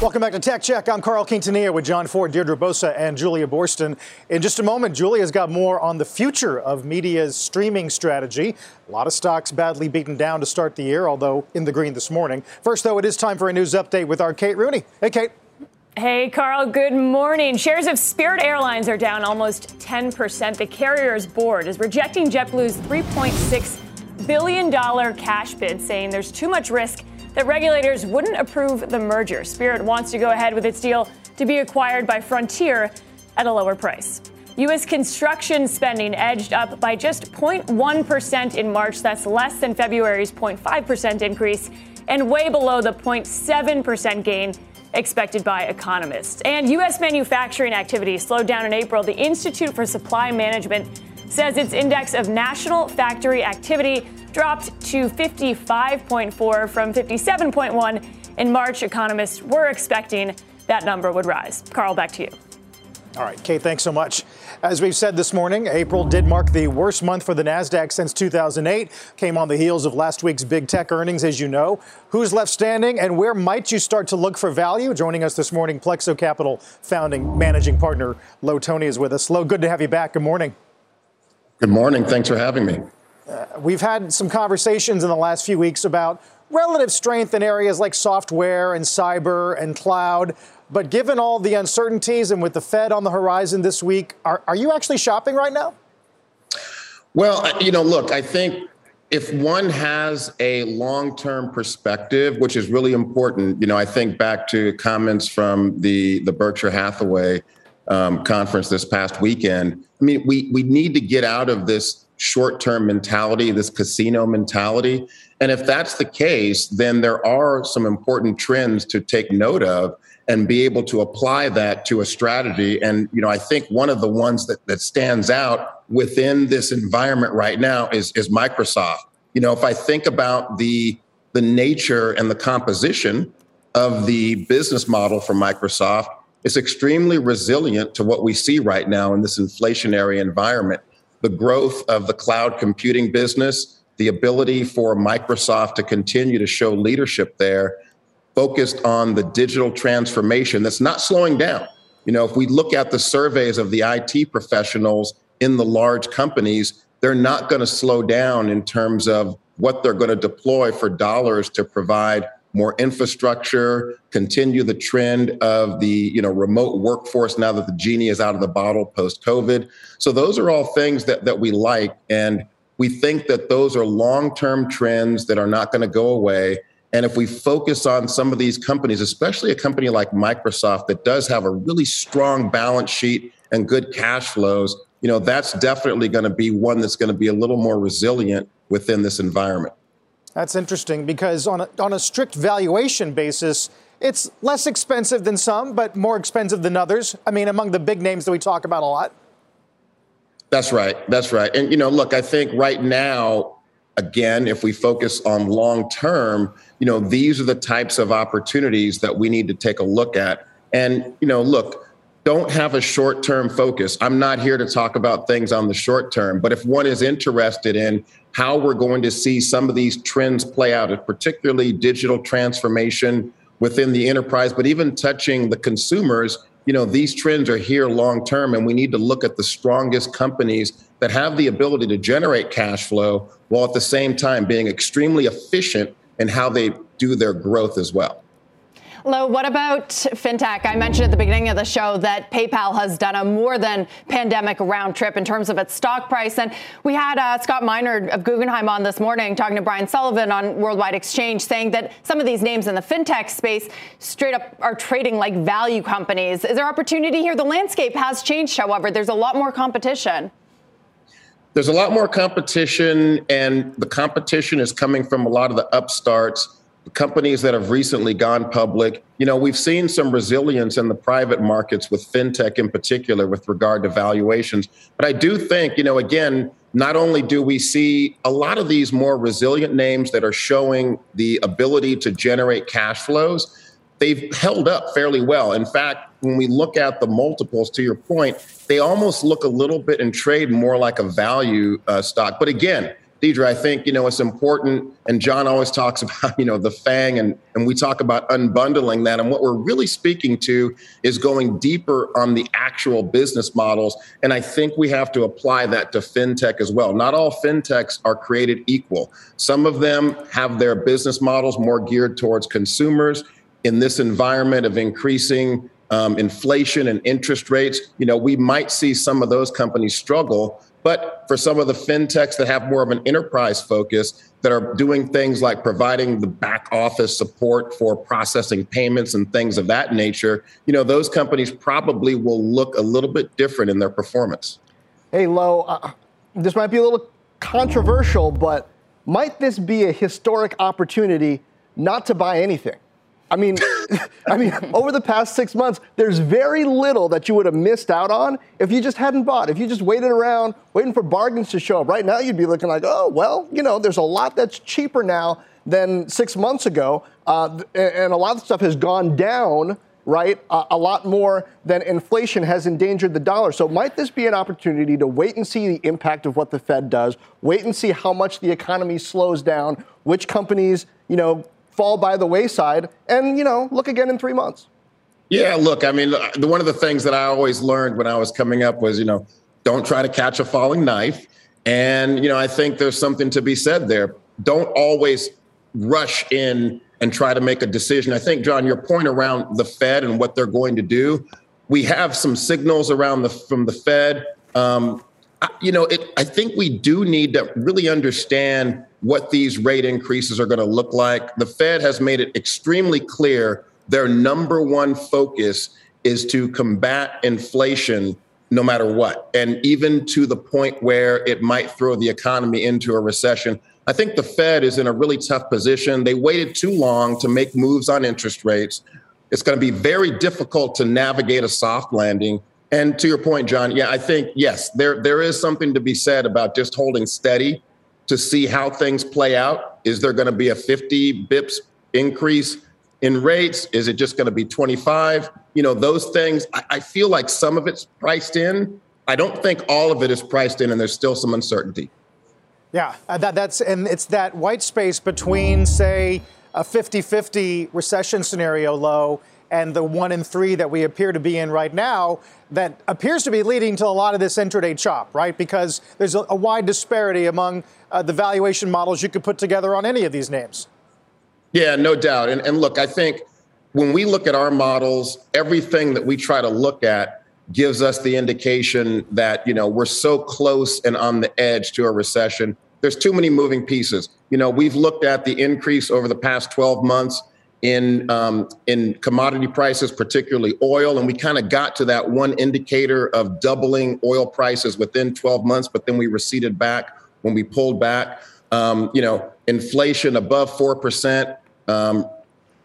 [0.00, 0.88] Welcome back to Tech Check.
[0.88, 3.96] I'm Carl Quintanilla with John Fortt, Deirdre Bosa, and Julia Boorstin.
[4.28, 8.56] In just a moment, Julia's got more on the future of media's streaming strategy.
[8.88, 11.94] A lot of stocks badly beaten down to start the year, although in the green
[11.94, 12.42] this morning.
[12.62, 14.82] First, though, it is time for a news update with our Kate Rooney.
[15.00, 15.30] Hey, Kate.
[15.96, 17.56] Hey, Carl, good morning.
[17.56, 20.56] Shares of Spirit Airlines are down almost 10%.
[20.56, 24.72] The carrier's board is rejecting JetBlue's $3.6 billion
[25.16, 27.04] cash bid, saying there's too much risk
[27.34, 29.44] that regulators wouldn't approve the merger.
[29.44, 32.90] Spirit wants to go ahead with its deal to be acquired by Frontier
[33.36, 34.20] at a lower price.
[34.56, 34.86] U.S.
[34.86, 39.02] construction spending edged up by just 0.1% in March.
[39.02, 41.70] That's less than February's 0.5% increase
[42.06, 44.54] and way below the 0.7% gain
[44.92, 46.40] expected by economists.
[46.42, 47.00] And U.S.
[47.00, 49.02] manufacturing activity slowed down in April.
[49.02, 56.68] The Institute for Supply Management says its index of national factory activity dropped to 55.4
[56.68, 58.04] from 57.1
[58.36, 58.82] in March.
[58.82, 60.34] Economists were expecting
[60.66, 61.62] that number would rise.
[61.70, 62.28] Carl, back to you.
[63.16, 64.24] All right, Kate, thanks so much.
[64.60, 68.12] As we've said this morning, April did mark the worst month for the NASDAQ since
[68.12, 68.90] 2008.
[69.16, 71.78] Came on the heels of last week's big tech earnings, as you know.
[72.08, 74.92] Who's left standing and where might you start to look for value?
[74.94, 79.30] Joining us this morning, Plexo Capital founding managing partner Lo Toney is with us.
[79.30, 80.14] Lo, good to have you back.
[80.14, 80.56] Good morning.
[81.58, 82.04] Good morning.
[82.04, 82.80] Thanks for having me.
[83.28, 87.80] Uh, we've had some conversations in the last few weeks about relative strength in areas
[87.80, 90.36] like software and cyber and cloud.
[90.70, 94.42] But given all the uncertainties and with the Fed on the horizon this week, are,
[94.46, 95.74] are you actually shopping right now?
[97.14, 98.68] Well, you know, look, I think
[99.10, 104.18] if one has a long term perspective, which is really important, you know, I think
[104.18, 107.42] back to comments from the, the Berkshire Hathaway
[107.88, 109.84] um, conference this past weekend.
[110.00, 114.26] I mean, we, we need to get out of this short term mentality, this casino
[114.26, 115.06] mentality.
[115.40, 119.96] And if that's the case, then there are some important trends to take note of
[120.28, 122.80] and be able to apply that to a strategy.
[122.82, 126.72] And, you know, I think one of the ones that, that stands out within this
[126.72, 129.00] environment right now is, is Microsoft.
[129.34, 130.98] You know, if I think about the
[131.34, 133.34] the nature and the composition
[133.74, 136.06] of the business model for Microsoft,
[136.44, 140.80] it's extremely resilient to what we see right now in this inflationary environment
[141.24, 146.74] the growth of the cloud computing business, the ability for Microsoft to continue to show
[146.74, 147.78] leadership there,
[148.34, 151.66] focused on the digital transformation that's not slowing down.
[152.04, 156.10] You know, if we look at the surveys of the IT professionals in the large
[156.10, 160.72] companies, they're not going to slow down in terms of what they're going to deploy
[160.72, 167.36] for dollars to provide more infrastructure, continue the trend of the you know remote workforce
[167.36, 169.68] now that the genie is out of the bottle post COVID.
[169.98, 172.46] So those are all things that that we like, and
[172.78, 176.58] we think that those are long term trends that are not going to go away.
[176.92, 181.04] And if we focus on some of these companies, especially a company like Microsoft that
[181.04, 186.08] does have a really strong balance sheet and good cash flows, you know, that's definitely
[186.08, 189.74] going to be one that's going to be a little more resilient within this environment.
[190.34, 193.70] That's interesting because on a, on a strict valuation basis,
[194.00, 197.16] it's less expensive than some, but more expensive than others.
[197.26, 199.12] I mean, among the big names that we talk about a lot.
[200.50, 200.96] That's right.
[201.08, 201.54] That's right.
[201.54, 203.56] And, you know, look, I think right now,
[203.96, 208.98] again, if we focus on long term, you know, these are the types of opportunities
[208.98, 210.46] that we need to take a look at.
[210.72, 211.83] And, you know, look,
[212.24, 213.98] don't have a short term focus.
[214.00, 217.02] I'm not here to talk about things on the short term, but if one is
[217.02, 222.18] interested in how we're going to see some of these trends play out, particularly digital
[222.18, 227.88] transformation within the enterprise, but even touching the consumers, you know, these trends are here
[227.88, 231.86] long term, and we need to look at the strongest companies that have the ability
[231.86, 236.70] to generate cash flow while at the same time being extremely efficient in how they
[236.96, 238.23] do their growth as well.
[239.06, 240.64] Lo, what about fintech?
[240.64, 243.86] I mentioned at the beginning of the show that PayPal has done a more than
[244.08, 246.38] pandemic round trip in terms of its stock price.
[246.38, 250.32] And we had uh, Scott Minerd of Guggenheim on this morning talking to Brian Sullivan
[250.32, 254.56] on Worldwide Exchange saying that some of these names in the fintech space straight up
[254.60, 256.42] are trading like value companies.
[256.42, 257.36] Is there opportunity here?
[257.36, 258.90] The landscape has changed, however.
[258.90, 260.30] There's a lot more competition
[261.52, 265.68] there's a lot more competition, and the competition is coming from a lot of the
[265.72, 266.48] upstarts
[266.92, 269.02] companies that have recently gone public.
[269.18, 273.48] You know, we've seen some resilience in the private markets with fintech in particular with
[273.48, 274.68] regard to valuations.
[274.96, 278.68] But I do think, you know, again, not only do we see a lot of
[278.68, 284.68] these more resilient names that are showing the ability to generate cash flows, they've held
[284.68, 285.52] up fairly well.
[285.52, 289.48] In fact, when we look at the multiples, to your point, they almost look a
[289.48, 292.38] little bit in trade more like a value uh, stock.
[292.38, 294.92] But again, Deirdre, I think, you know, it's important.
[295.08, 299.06] And John always talks about, you know, the FANG and, and we talk about unbundling
[299.06, 299.18] that.
[299.18, 303.96] And what we're really speaking to is going deeper on the actual business models.
[304.22, 306.92] And I think we have to apply that to fintech as well.
[306.92, 309.10] Not all fintechs are created equal.
[309.38, 313.24] Some of them have their business models more geared towards consumers
[313.62, 318.94] in this environment of increasing um, inflation and interest rates, you know, we might see
[318.94, 320.62] some of those companies struggle.
[320.84, 324.74] But for some of the fintechs that have more of an enterprise focus, that are
[324.74, 329.94] doing things like providing the back office support for processing payments and things of that
[329.94, 334.58] nature, you know, those companies probably will look a little bit different in their performance.
[335.10, 335.92] Hey, Lo, uh,
[336.34, 337.08] this might be a little
[337.40, 338.68] controversial, but
[339.06, 341.40] might this be a historic opportunity
[341.74, 342.76] not to buy anything?
[343.30, 343.56] I mean,
[344.28, 347.90] I mean, over the past six months, there's very little that you would have missed
[347.90, 349.50] out on if you just hadn't bought.
[349.50, 351.88] If you just waited around, waiting for bargains to show up.
[351.88, 355.02] Right now, you'd be looking like, oh, well, you know, there's a lot that's cheaper
[355.02, 359.78] now than six months ago, uh, and a lot of stuff has gone down.
[360.06, 363.52] Right, uh, a lot more than inflation has endangered the dollar.
[363.52, 366.58] So, might this be an opportunity to wait and see the impact of what the
[366.58, 367.16] Fed does?
[367.40, 371.42] Wait and see how much the economy slows down, which companies, you know,
[371.76, 374.68] fall by the wayside and, you know, look again in three months.
[375.30, 378.30] Yeah, look, I mean, one of the things that I always learned when I was
[378.30, 379.26] coming up was, you know,
[379.64, 381.26] don't try to catch a falling knife.
[381.66, 384.14] And, you know, I think there's something to be said there.
[384.42, 385.30] Don't always
[385.74, 388.12] rush in and try to make a decision.
[388.12, 391.26] I think, John, your point around the Fed and what they're going to do,
[391.68, 394.26] we have some signals around the from the Fed.
[394.54, 395.02] Um,
[395.60, 400.40] you know, it, I think we do need to really understand what these rate increases
[400.40, 401.34] are going to look like.
[401.36, 405.70] The Fed has made it extremely clear their number one focus
[406.04, 408.16] is to combat inflation
[408.50, 412.94] no matter what, and even to the point where it might throw the economy into
[412.94, 413.58] a recession.
[413.86, 416.04] I think the Fed is in a really tough position.
[416.04, 418.82] They waited too long to make moves on interest rates.
[419.30, 422.40] It's going to be very difficult to navigate a soft landing.
[422.74, 425.94] And to your point, John, yeah, I think yes, there there is something to be
[425.94, 427.62] said about just holding steady
[428.08, 429.78] to see how things play out.
[429.84, 431.60] Is there going to be a 50 bips
[431.92, 432.56] increase
[433.00, 433.68] in rates?
[433.72, 435.30] Is it just going to be 25?
[435.54, 436.46] You know, those things.
[436.52, 440.10] I, I feel like some of it's priced in, I don't think all of it
[440.10, 441.90] is priced in, and there's still some uncertainty.
[442.72, 446.22] Yeah, uh, that, that's and it's that white space between, say,
[446.54, 451.38] a 50-50 recession scenario low and the one in three that we appear to be
[451.38, 455.14] in right now that appears to be leading to a lot of this intraday chop,
[455.14, 455.36] right?
[455.36, 459.74] Because there's a, a wide disparity among uh, the valuation models you could put together
[459.74, 460.68] on any of these names.
[461.52, 462.28] Yeah, no doubt.
[462.28, 463.22] And, and look, I think
[463.72, 468.00] when we look at our models, everything that we try to look at gives us
[468.02, 472.56] the indication that you know we're so close and on the edge to a recession.
[472.80, 474.08] There's too many moving pieces.
[474.30, 477.22] You know, we've looked at the increase over the past 12 months
[477.62, 482.34] in um, in commodity prices, particularly oil, and we kind of got to that one
[482.34, 487.42] indicator of doubling oil prices within 12 months, but then we receded back when we
[487.42, 488.22] pulled back.
[488.52, 491.30] Um, you know, inflation above four percent,
[491.66, 492.06] um,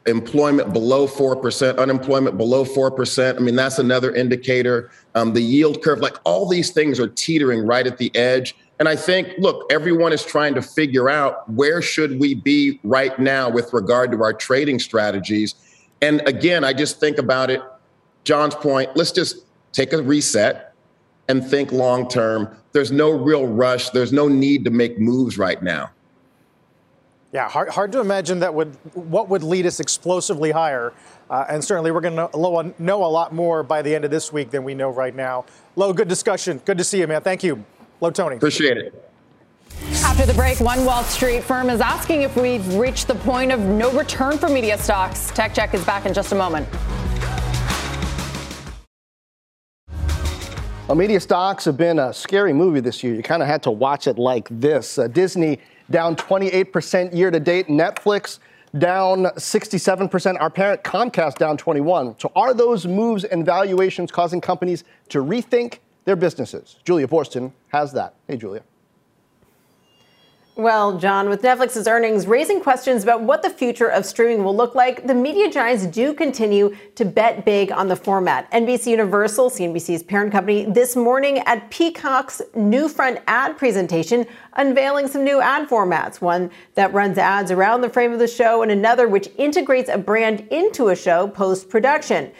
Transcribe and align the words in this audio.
employment 0.06 0.74
below 0.74 1.08
4%, 1.08 1.78
unemployment 1.78 2.38
below 2.38 2.66
4%. 2.66 3.36
I 3.36 3.40
mean, 3.40 3.56
that's 3.56 3.80
another 3.80 4.14
indicator. 4.14 4.92
Um, 5.16 5.34
the 5.34 5.42
yield 5.42 5.84
curve, 5.84 6.00
like 6.00 6.16
all 6.26 6.48
these 6.48 6.72
things 6.72 7.00
are 7.00 7.08
teetering 7.08 7.66
right 7.66 7.86
at 7.86 7.98
the 7.98 8.14
edge. 8.16 8.56
And 8.80 8.88
I 8.88 8.96
think, 8.96 9.34
look, 9.38 9.66
everyone 9.70 10.14
is 10.14 10.24
trying 10.24 10.56
to 10.56 10.62
figure 10.62 11.10
out 11.10 11.50
where 11.50 11.82
should 11.82 12.18
we 12.18 12.34
be 12.34 12.80
right 12.84 13.18
now 13.20 13.50
with 13.50 13.74
regard 13.74 14.12
to 14.14 14.24
our 14.24 14.34
trading 14.34 14.80
strategies. 14.80 15.56
And 16.02 16.26
again, 16.26 16.64
I 16.64 16.72
just 16.72 17.00
think 17.00 17.18
about 17.18 17.50
it, 17.50 17.62
John's 18.24 18.56
point, 18.56 18.96
let's 18.96 19.12
just 19.12 19.44
take 19.74 19.92
a 19.92 20.02
reset 20.02 20.74
and 21.28 21.46
think 21.46 21.72
long 21.74 22.08
term. 22.08 22.56
There's 22.72 22.92
no 22.92 23.12
real 23.12 23.48
rush. 23.48 23.90
There's 23.90 24.14
no 24.14 24.28
need 24.28 24.64
to 24.64 24.72
make 24.72 24.98
moves 24.98 25.38
right 25.38 25.62
now. 25.62 25.92
Yeah, 27.32 27.48
hard, 27.48 27.70
hard 27.70 27.92
to 27.92 28.00
imagine 28.00 28.40
that 28.40 28.54
would 28.54 28.76
what 28.96 29.30
would 29.30 29.44
lead 29.44 29.66
us 29.66 29.80
explosively 29.80 30.52
higher. 30.52 30.94
Uh, 31.30 31.46
and 31.48 31.64
certainly 31.64 31.92
we're 31.92 32.02
going 32.02 32.16
to 32.16 32.74
know 32.82 33.04
a 33.04 33.08
lot 33.08 33.34
more 33.34 33.62
by 33.62 33.84
the 33.84 33.94
end 33.94 34.04
of 34.04 34.10
this 34.10 34.34
week 34.34 34.50
than 34.50 34.64
we 34.64 34.74
know 34.74 34.90
right 34.90 35.14
now. 35.14 35.46
Lo, 35.76 35.94
good 35.94 36.08
discussion. 36.08 36.60
Good 36.66 36.80
to 36.80 36.84
see 36.84 37.00
you, 37.00 37.08
man. 37.08 37.22
Thank 37.22 37.44
you. 37.44 37.64
Lo, 38.02 38.10
Toney. 38.10 38.38
Appreciate 38.38 38.78
it. 38.78 39.06
After 40.04 40.26
the 40.26 40.34
break, 40.34 40.60
one 40.60 40.86
Wall 40.86 41.04
Street 41.04 41.43
firm 41.43 41.70
is 41.70 41.82
asking 41.82 42.22
if 42.22 42.36
we've 42.36 42.76
reached 42.76 43.08
the 43.08 43.16
point 43.16 43.52
of 43.52 43.60
no 43.60 43.91
return 43.91 44.38
for 44.38 44.47
media 44.50 44.78
stocks. 44.78 45.32
Tech 45.32 45.54
Check 45.54 45.74
is 45.74 45.84
back 45.86 46.06
in 46.06 46.14
just 46.14 46.32
a 46.32 46.36
moment. 46.36 46.68
Well, 50.88 50.95
media 50.95 51.20
stocks 51.20 51.66
have 51.66 51.78
been 51.78 52.00
a 52.00 52.14
scary 52.14 52.52
movie 52.52 52.80
this 52.80 53.04
year. 53.04 53.14
You 53.14 53.22
kind 53.22 53.43
of 53.43 53.47
had 53.47 53.62
to 53.64 53.72
watch 53.72 54.08
it 54.08 54.18
like 54.18 54.47
this. 54.50 54.97
Uh, 54.97 55.08
Disney 55.08 55.60
down 55.91 56.16
28% 56.16 57.14
year 57.14 57.30
to 57.30 57.39
date. 57.39 57.68
Netflix 57.68 58.39
down 58.78 59.26
67%. 59.26 60.41
Our 60.41 60.50
parent 60.50 60.84
Comcast 60.84 61.36
down 61.36 61.58
21. 61.58 62.20
So 62.20 62.32
are 62.36 62.54
those 62.54 62.88
moves 62.88 63.24
and 63.24 63.45
valuations 63.45 64.12
causing 64.12 64.41
companies 64.41 64.84
to 65.10 65.20
rethink 65.24 65.80
their 66.10 66.16
businesses? 66.16 66.78
Julia 66.86 67.07
Boorstin 67.07 67.51
has 67.68 67.93
that. 67.93 68.16
Hey, 68.28 68.36
Julia. 68.36 68.64
Well, 70.55 70.97
John, 70.97 71.30
with 71.30 71.43
Netflix's 71.43 71.88
earnings 71.88 72.26
raising 72.26 72.62
questions 72.62 73.03
about 73.03 73.22
what 73.22 73.43
the 73.43 73.49
future 73.51 73.88
of 73.88 74.07
streaming 74.07 74.43
will 74.43 74.55
look 74.55 74.74
like, 74.74 75.05
the 75.05 75.14
media 75.14 75.51
giants 75.51 75.86
do 75.86 76.16
continue 76.16 76.76
to 76.95 77.05
bet 77.05 77.45
big 77.45 77.72
on 77.72 77.88
the 77.89 77.95
format. 77.95 78.51
NBC 78.51 78.88
Universal, 78.88 79.51
CNBC's 79.51 80.01
parent 80.01 80.32
company, 80.32 80.66
this 80.66 80.95
morning 80.95 81.43
at 81.45 81.70
Peacock's 81.70 82.41
new 82.55 82.89
front 82.89 83.20
ad 83.28 83.55
presentation, 83.55 84.26
unveiling 84.53 85.07
some 85.07 85.24
new 85.24 85.39
ad 85.39 85.70
formats 85.70 86.20
one 86.20 86.49
that 86.74 86.91
runs 86.91 87.20
ads 87.20 87.51
around 87.51 87.82
the 87.82 87.89
frame 87.89 88.12
of 88.12 88.20
the 88.20 88.28
show, 88.28 88.64
and 88.64 88.72
another 88.72 89.07
which 89.07 89.30
integrates 89.38 89.89
a 89.89 89.97
brand 89.99 90.39
into 90.49 90.88
a 90.88 90.95
show 90.95 91.28
post 91.28 91.70
production. 91.70 92.32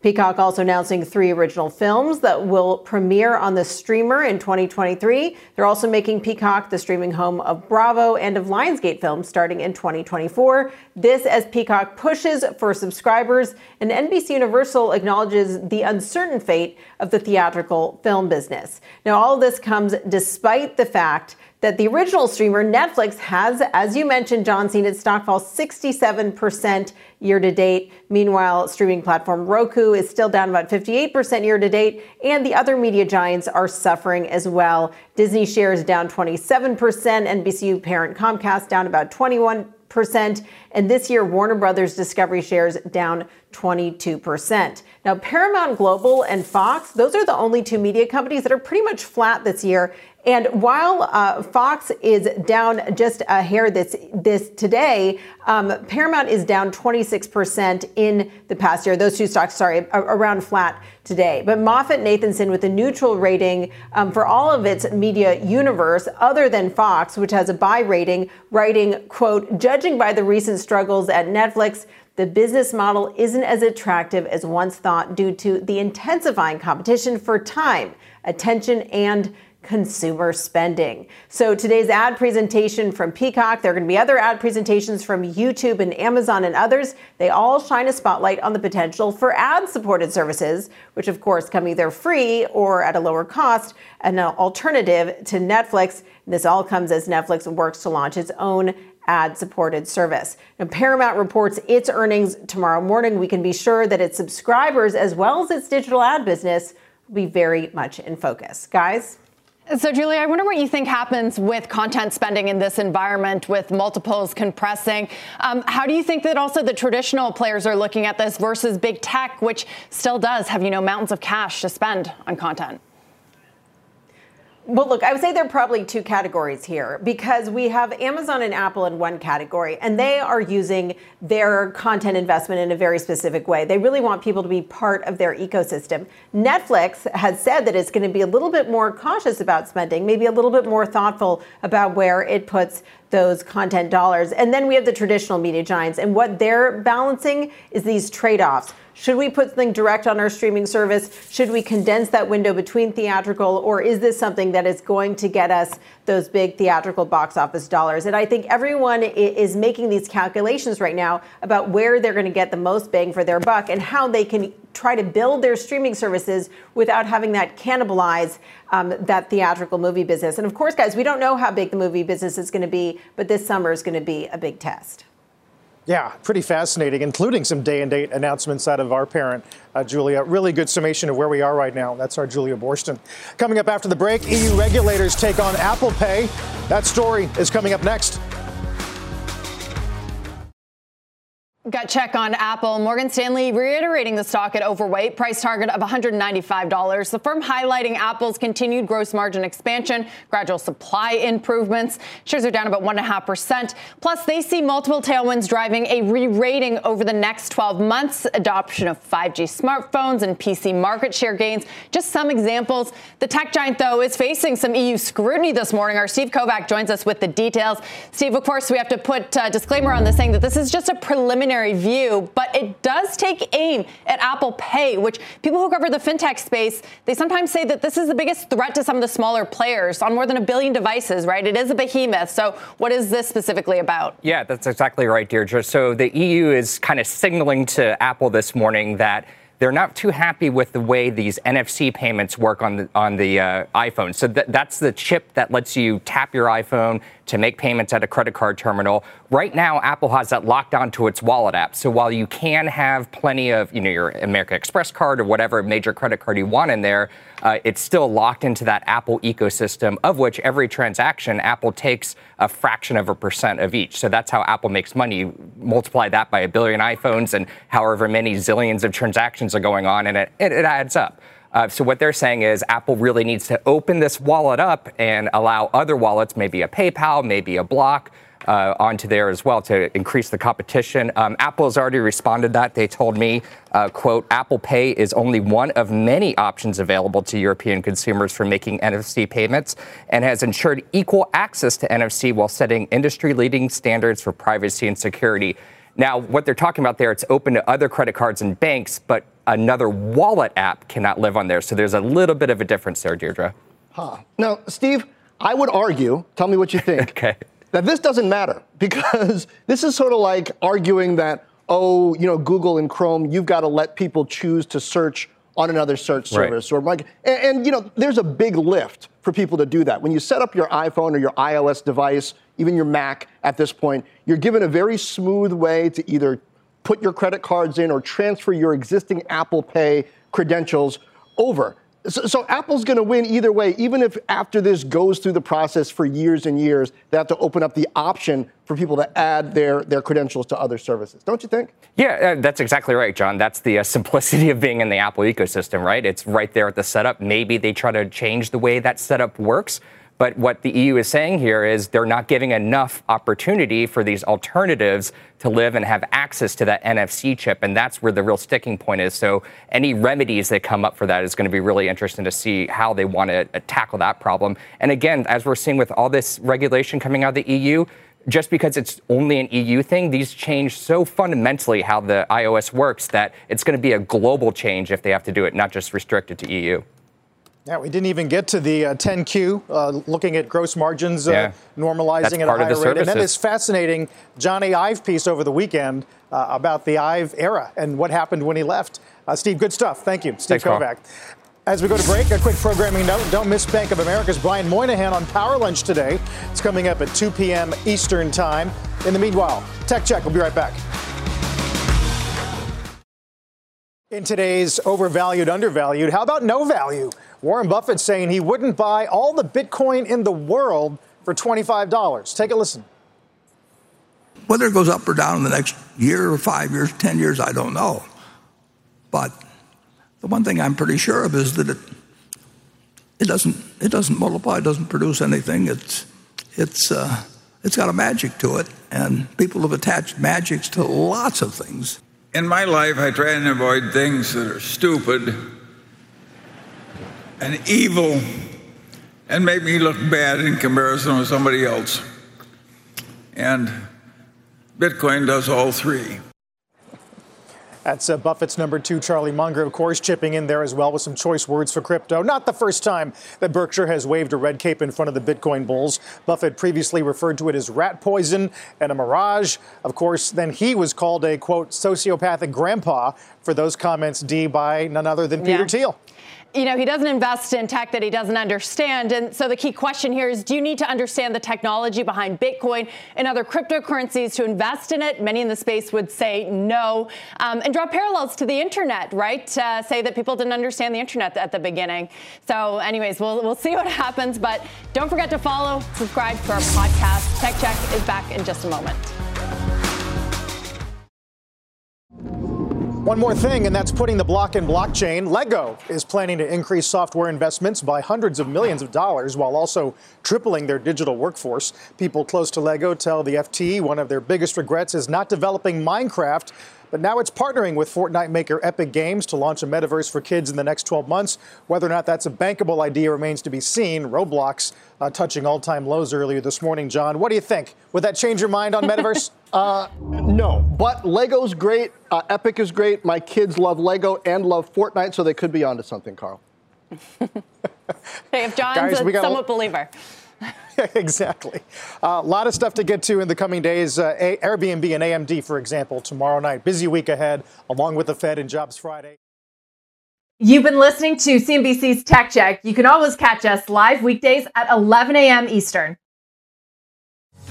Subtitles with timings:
[0.00, 5.36] Peacock also announcing three original films that will premiere on the streamer in 2023.
[5.56, 9.72] They're also making Peacock the streaming home of Bravo and of Lionsgate films starting in
[9.74, 10.70] 2024.
[10.94, 17.18] This as Peacock pushes for subscribers, and NBC Universal acknowledges the uncertain fate of the
[17.18, 18.80] theatrical film business.
[19.04, 23.96] Now, all of this comes despite the fact that the original streamer Netflix has, as
[23.96, 27.92] you mentioned, John, seen its stock fall 67% year to date.
[28.08, 32.76] Meanwhile, streaming platform Roku is still down about 58% year to date, and the other
[32.76, 34.92] media giants are suffering as well.
[35.16, 41.56] Disney shares down 27%, NBCU parent Comcast down about 21 percent and this year Warner
[41.56, 44.82] Brothers Discovery shares down 22%.
[45.04, 48.84] Now Paramount Global and Fox, those are the only two media companies that are pretty
[48.84, 49.96] much flat this year
[50.28, 56.44] and while uh, Fox is down just a hair this this today, um, Paramount is
[56.44, 58.94] down 26% in the past year.
[58.94, 61.42] Those two stocks, sorry, around flat today.
[61.46, 66.68] But MoffettNathanson with a neutral rating um, for all of its media universe, other than
[66.68, 71.86] Fox, which has a buy rating, writing, quote, judging by the recent struggles at Netflix,
[72.16, 77.38] the business model isn't as attractive as once thought due to the intensifying competition for
[77.38, 81.06] time, attention, and consumer spending.
[81.28, 85.22] So today's ad presentation from Peacock, there are going to be other ad presentations from
[85.22, 86.94] YouTube and Amazon and others.
[87.18, 91.50] They all shine a spotlight on the potential for ad supported services, which of course
[91.50, 96.02] come either free or at a lower cost, an alternative to Netflix.
[96.26, 98.74] This all comes as Netflix works to launch its own
[99.08, 100.36] ad supported service.
[100.58, 103.18] Now, Paramount reports its earnings tomorrow morning.
[103.18, 106.74] We can be sure that its subscribers, as well as its digital ad business,
[107.08, 108.66] will be very much in focus.
[108.66, 109.18] Guys?
[109.76, 113.70] So, Julie, I wonder what you think happens with content spending in this environment with
[113.70, 115.08] multiples compressing.
[115.40, 118.78] Um, how do you think that also the traditional players are looking at this versus
[118.78, 122.80] big tech, which still does have, you know, mountains of cash to spend on content?
[124.68, 128.42] Well, look, I would say there are probably two categories here because we have Amazon
[128.42, 132.98] and Apple in one category, and they are using their content investment in a very
[132.98, 133.64] specific way.
[133.64, 136.06] They really want people to be part of their ecosystem.
[136.34, 140.04] Netflix has said that it's going to be a little bit more cautious about spending,
[140.04, 144.32] maybe a little bit more thoughtful about where it puts those content dollars.
[144.32, 148.40] And then we have the traditional media giants, and what they're balancing is these trade
[148.40, 148.74] offs.
[148.94, 151.10] Should we put something direct on our streaming service?
[151.30, 153.58] Should we condense that window between theatrical?
[153.58, 155.78] Or is this something that is going to get us
[156.08, 158.04] those big theatrical box office dollars?
[158.04, 162.32] And I think everyone is making these calculations right now about where they're going to
[162.32, 165.54] get the most bang for their buck and how they can try to build their
[165.54, 168.38] streaming services without having that cannibalize
[168.72, 170.38] um, that theatrical movie business.
[170.38, 172.68] And of course, guys, we don't know how big the movie business is going to
[172.68, 175.04] be, but this summer is going to be a big test.
[175.88, 179.42] Yeah, pretty fascinating, including some day and date announcements out of our parent,
[179.74, 180.22] uh, Julia.
[180.22, 181.94] Really good summation of where we are right now.
[181.94, 182.98] That's our Julia Boorstin.
[183.38, 186.28] Coming up after the break, EU regulators take on Apple Pay.
[186.68, 188.20] That story is coming up next.
[191.70, 192.78] Gut check on Apple.
[192.78, 197.10] Morgan Stanley reiterating the stock at overweight, price target of $195.
[197.10, 201.98] The firm highlighting Apple's continued gross margin expansion, gradual supply improvements.
[202.24, 203.74] Shares are down about 1.5%.
[204.00, 208.88] Plus, they see multiple tailwinds driving a re rating over the next 12 months, adoption
[208.88, 211.66] of 5G smartphones and PC market share gains.
[211.90, 212.92] Just some examples.
[213.18, 215.98] The tech giant, though, is facing some EU scrutiny this morning.
[215.98, 217.78] Our Steve Kovach joins us with the details.
[218.12, 220.70] Steve, of course, we have to put a disclaimer on this saying that this is
[220.70, 225.70] just a preliminary view, but it does take aim at Apple Pay, which people who
[225.70, 228.96] cover the fintech space, they sometimes say that this is the biggest threat to some
[228.96, 231.46] of the smaller players on more than a billion devices, right?
[231.46, 232.30] It is a behemoth.
[232.30, 234.18] So what is this specifically about?
[234.22, 235.62] Yeah, that's exactly right, Deirdre.
[235.62, 239.26] So the EU is kind of signaling to Apple this morning that
[239.58, 243.40] they're not too happy with the way these NFC payments work on the on the
[243.40, 244.14] uh, iPhone.
[244.14, 248.02] So th- that's the chip that lets you tap your iPhone to make payments at
[248.02, 249.04] a credit card terminal.
[249.30, 251.76] Right now, Apple has that locked onto its wallet app.
[251.76, 255.62] So while you can have plenty of, you know, your American Express card or whatever
[255.62, 257.10] major credit card you want in there,
[257.42, 262.48] uh, it's still locked into that Apple ecosystem, of which every transaction Apple takes a
[262.48, 263.98] fraction of a percent of each.
[263.98, 265.18] So that's how Apple makes money.
[265.18, 269.86] You multiply that by a billion iPhones and however many zillions of transactions are going
[269.86, 271.20] on, and it, it, it adds up.
[271.52, 275.30] Uh, so what they're saying is Apple really needs to open this wallet up and
[275.32, 278.10] allow other wallets, maybe a PayPal, maybe a Block,
[278.46, 281.10] uh, onto there as well to increase the competition.
[281.16, 282.74] Um, Apple has already responded that.
[282.74, 283.42] They told me,
[283.72, 288.44] uh, quote, Apple Pay is only one of many options available to European consumers for
[288.44, 289.76] making NFC payments
[290.08, 294.96] and has ensured equal access to NFC while setting industry leading standards for privacy and
[294.96, 295.56] security.
[295.96, 299.24] Now, what they're talking about there, it's open to other credit cards and banks, but
[299.48, 301.60] another wallet app cannot live on there.
[301.60, 303.54] So there's a little bit of a difference there, Deirdre.
[303.90, 304.18] Huh.
[304.36, 305.06] Now, Steve,
[305.40, 307.36] I would argue, tell me what you think, okay.
[307.72, 312.38] that this doesn't matter because this is sort of like arguing that, oh, you know,
[312.38, 315.28] Google and Chrome, you've got to let people choose to search
[315.58, 316.78] on another search service right.
[316.78, 320.00] or like and, and, you know there's a big lift for people to do that
[320.00, 323.72] when you set up your iphone or your ios device even your mac at this
[323.72, 326.40] point you're given a very smooth way to either
[326.88, 330.98] put your credit cards in or transfer your existing apple pay credentials
[331.36, 331.76] over
[332.06, 335.40] so, so Apple's going to win either way, even if after this goes through the
[335.40, 339.18] process for years and years, they have to open up the option for people to
[339.18, 341.22] add their, their credentials to other services.
[341.24, 341.70] Don't you think?
[341.96, 343.36] Yeah, uh, that's exactly right, John.
[343.36, 346.06] That's the uh, simplicity of being in the Apple ecosystem, right?
[346.06, 347.20] It's right there at the setup.
[347.20, 349.80] Maybe they try to change the way that setup works.
[350.18, 354.24] But what the EU is saying here is they're not giving enough opportunity for these
[354.24, 357.60] alternatives to live and have access to that NFC chip.
[357.62, 359.14] And that's where the real sticking point is.
[359.14, 362.32] So any remedies that come up for that is going to be really interesting to
[362.32, 364.56] see how they want to uh, tackle that problem.
[364.80, 367.84] And again, as we're seeing with all this regulation coming out of the EU,
[368.26, 373.06] just because it's only an EU thing, these change so fundamentally how the iOS works
[373.06, 375.70] that it's going to be a global change if they have to do it, not
[375.70, 376.82] just restricted to EU.
[377.66, 381.32] Yeah, we didn't even get to the uh, 10Q, uh, looking at gross margins uh,
[381.32, 381.52] yeah.
[381.76, 382.96] normalizing That's at a higher rate.
[382.96, 387.70] And then this fascinating Jony Ive piece over the weekend uh, about the Ive era
[387.76, 389.00] and what happened when he left.
[389.26, 390.02] Uh, Steve, good stuff.
[390.02, 390.32] Thank you.
[390.38, 390.96] Steve Thanks, Kovach.
[391.66, 393.22] As we go to break, a quick programming note.
[393.30, 396.18] Don't miss Bank of America's Brian Moynihan on Power Lunch today.
[396.50, 397.74] It's coming up at 2 p.m.
[397.84, 398.70] Eastern Time.
[399.06, 400.24] In the meanwhile, Tech Check.
[400.24, 400.72] We'll be right back.
[404.10, 407.10] In today's overvalued, undervalued, how about no value?
[407.40, 412.36] Warren Buffett saying he wouldn't buy all the Bitcoin in the world for $25.
[412.36, 412.84] Take a listen.
[414.46, 417.38] Whether it goes up or down in the next year or five years, 10 years,
[417.38, 418.02] I don't know.
[419.10, 419.32] But
[420.20, 421.76] the one thing I'm pretty sure of is that it,
[423.20, 425.68] it, doesn't, it doesn't multiply, it doesn't produce anything.
[425.68, 426.06] It's,
[426.56, 427.24] it's, uh,
[427.62, 432.00] it's got a magic to it, and people have attached magics to lots of things.
[432.34, 435.34] In my life, I try and avoid things that are stupid
[437.40, 438.20] and evil
[439.28, 442.02] and make me look bad in comparison with somebody else.
[443.34, 443.70] And
[444.78, 446.18] Bitcoin does all three.
[447.84, 451.00] That's uh, Buffett's number two, Charlie Munger, of course, chipping in there as well with
[451.00, 452.22] some choice words for crypto.
[452.22, 455.34] Not the first time that Berkshire has waved a red cape in front of the
[455.34, 455.98] Bitcoin bulls.
[456.26, 459.56] Buffett previously referred to it as rat poison and a mirage.
[459.84, 464.88] Of course, then he was called a, quote, sociopathic grandpa for those comments, D, by
[464.88, 465.66] none other than Peter Yeah.
[465.66, 465.98] Thiel.
[466.54, 469.12] You know, he doesn't invest in tech that he doesn't understand.
[469.12, 472.40] And so the key question here is do you need to understand the technology behind
[472.40, 475.22] Bitcoin and other cryptocurrencies to invest in it?
[475.22, 477.08] Many in the space would say no.
[477.40, 479.56] Um, and draw parallels to the internet, right?
[479.58, 482.08] Uh, say that people didn't understand the internet at the beginning.
[482.46, 484.38] So, anyways, we'll, we'll see what happens.
[484.38, 487.40] But don't forget to follow, subscribe to our podcast.
[487.40, 488.96] Tech Check is back in just a moment.
[493.04, 495.30] One more thing, and that's putting the block in blockchain.
[495.30, 499.94] Lego is planning to increase software investments by hundreds of millions of dollars while also
[500.22, 501.72] tripling their digital workforce.
[501.96, 505.82] People close to Lego tell the FT one of their biggest regrets is not developing
[505.82, 506.52] Minecraft.
[506.90, 510.50] But now it's partnering with Fortnite maker Epic Games to launch a metaverse for kids
[510.50, 511.38] in the next 12 months.
[511.66, 514.04] Whether or not that's a bankable idea remains to be seen.
[514.04, 516.88] Roblox uh, touching all time lows earlier this morning.
[516.88, 517.74] John, what do you think?
[517.92, 519.30] Would that change your mind on metaverse?
[519.50, 521.92] Uh, no, but Lego's great.
[522.10, 523.02] Uh, Epic is great.
[523.02, 526.38] My kids love Lego and love Fortnite, so they could be onto something, Carl.
[528.30, 529.88] Hey, if John's Guys, a got a- somewhat believer.
[530.94, 531.60] exactly.
[532.02, 533.98] A lot of stuff to get to in the coming days.
[533.98, 536.64] Uh, A- Airbnb and AMD, for example, tomorrow night.
[536.64, 539.16] Busy week ahead, along with the Fed and Jobs Friday.
[540.40, 542.60] You've been listening to CNBC's Tech Check.
[542.62, 545.48] You can always catch us live weekdays at 11 a.m.
[545.48, 545.96] Eastern.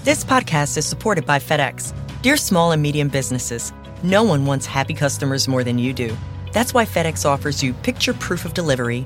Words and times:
This 0.03 0.23
podcast 0.23 0.77
is 0.77 0.85
supported 0.85 1.25
by 1.25 1.39
FedEx. 1.39 1.93
Dear 2.21 2.37
small 2.37 2.71
and 2.71 2.81
medium 2.81 3.09
businesses, 3.09 3.73
no 4.03 4.23
one 4.23 4.45
wants 4.45 4.65
happy 4.65 4.93
customers 4.93 5.49
more 5.49 5.65
than 5.65 5.77
you 5.77 5.91
do. 5.91 6.15
That's 6.53 6.73
why 6.73 6.85
FedEx 6.85 7.25
offers 7.25 7.61
you 7.61 7.73
picture 7.73 8.13
proof 8.13 8.45
of 8.45 8.53
delivery, 8.53 9.05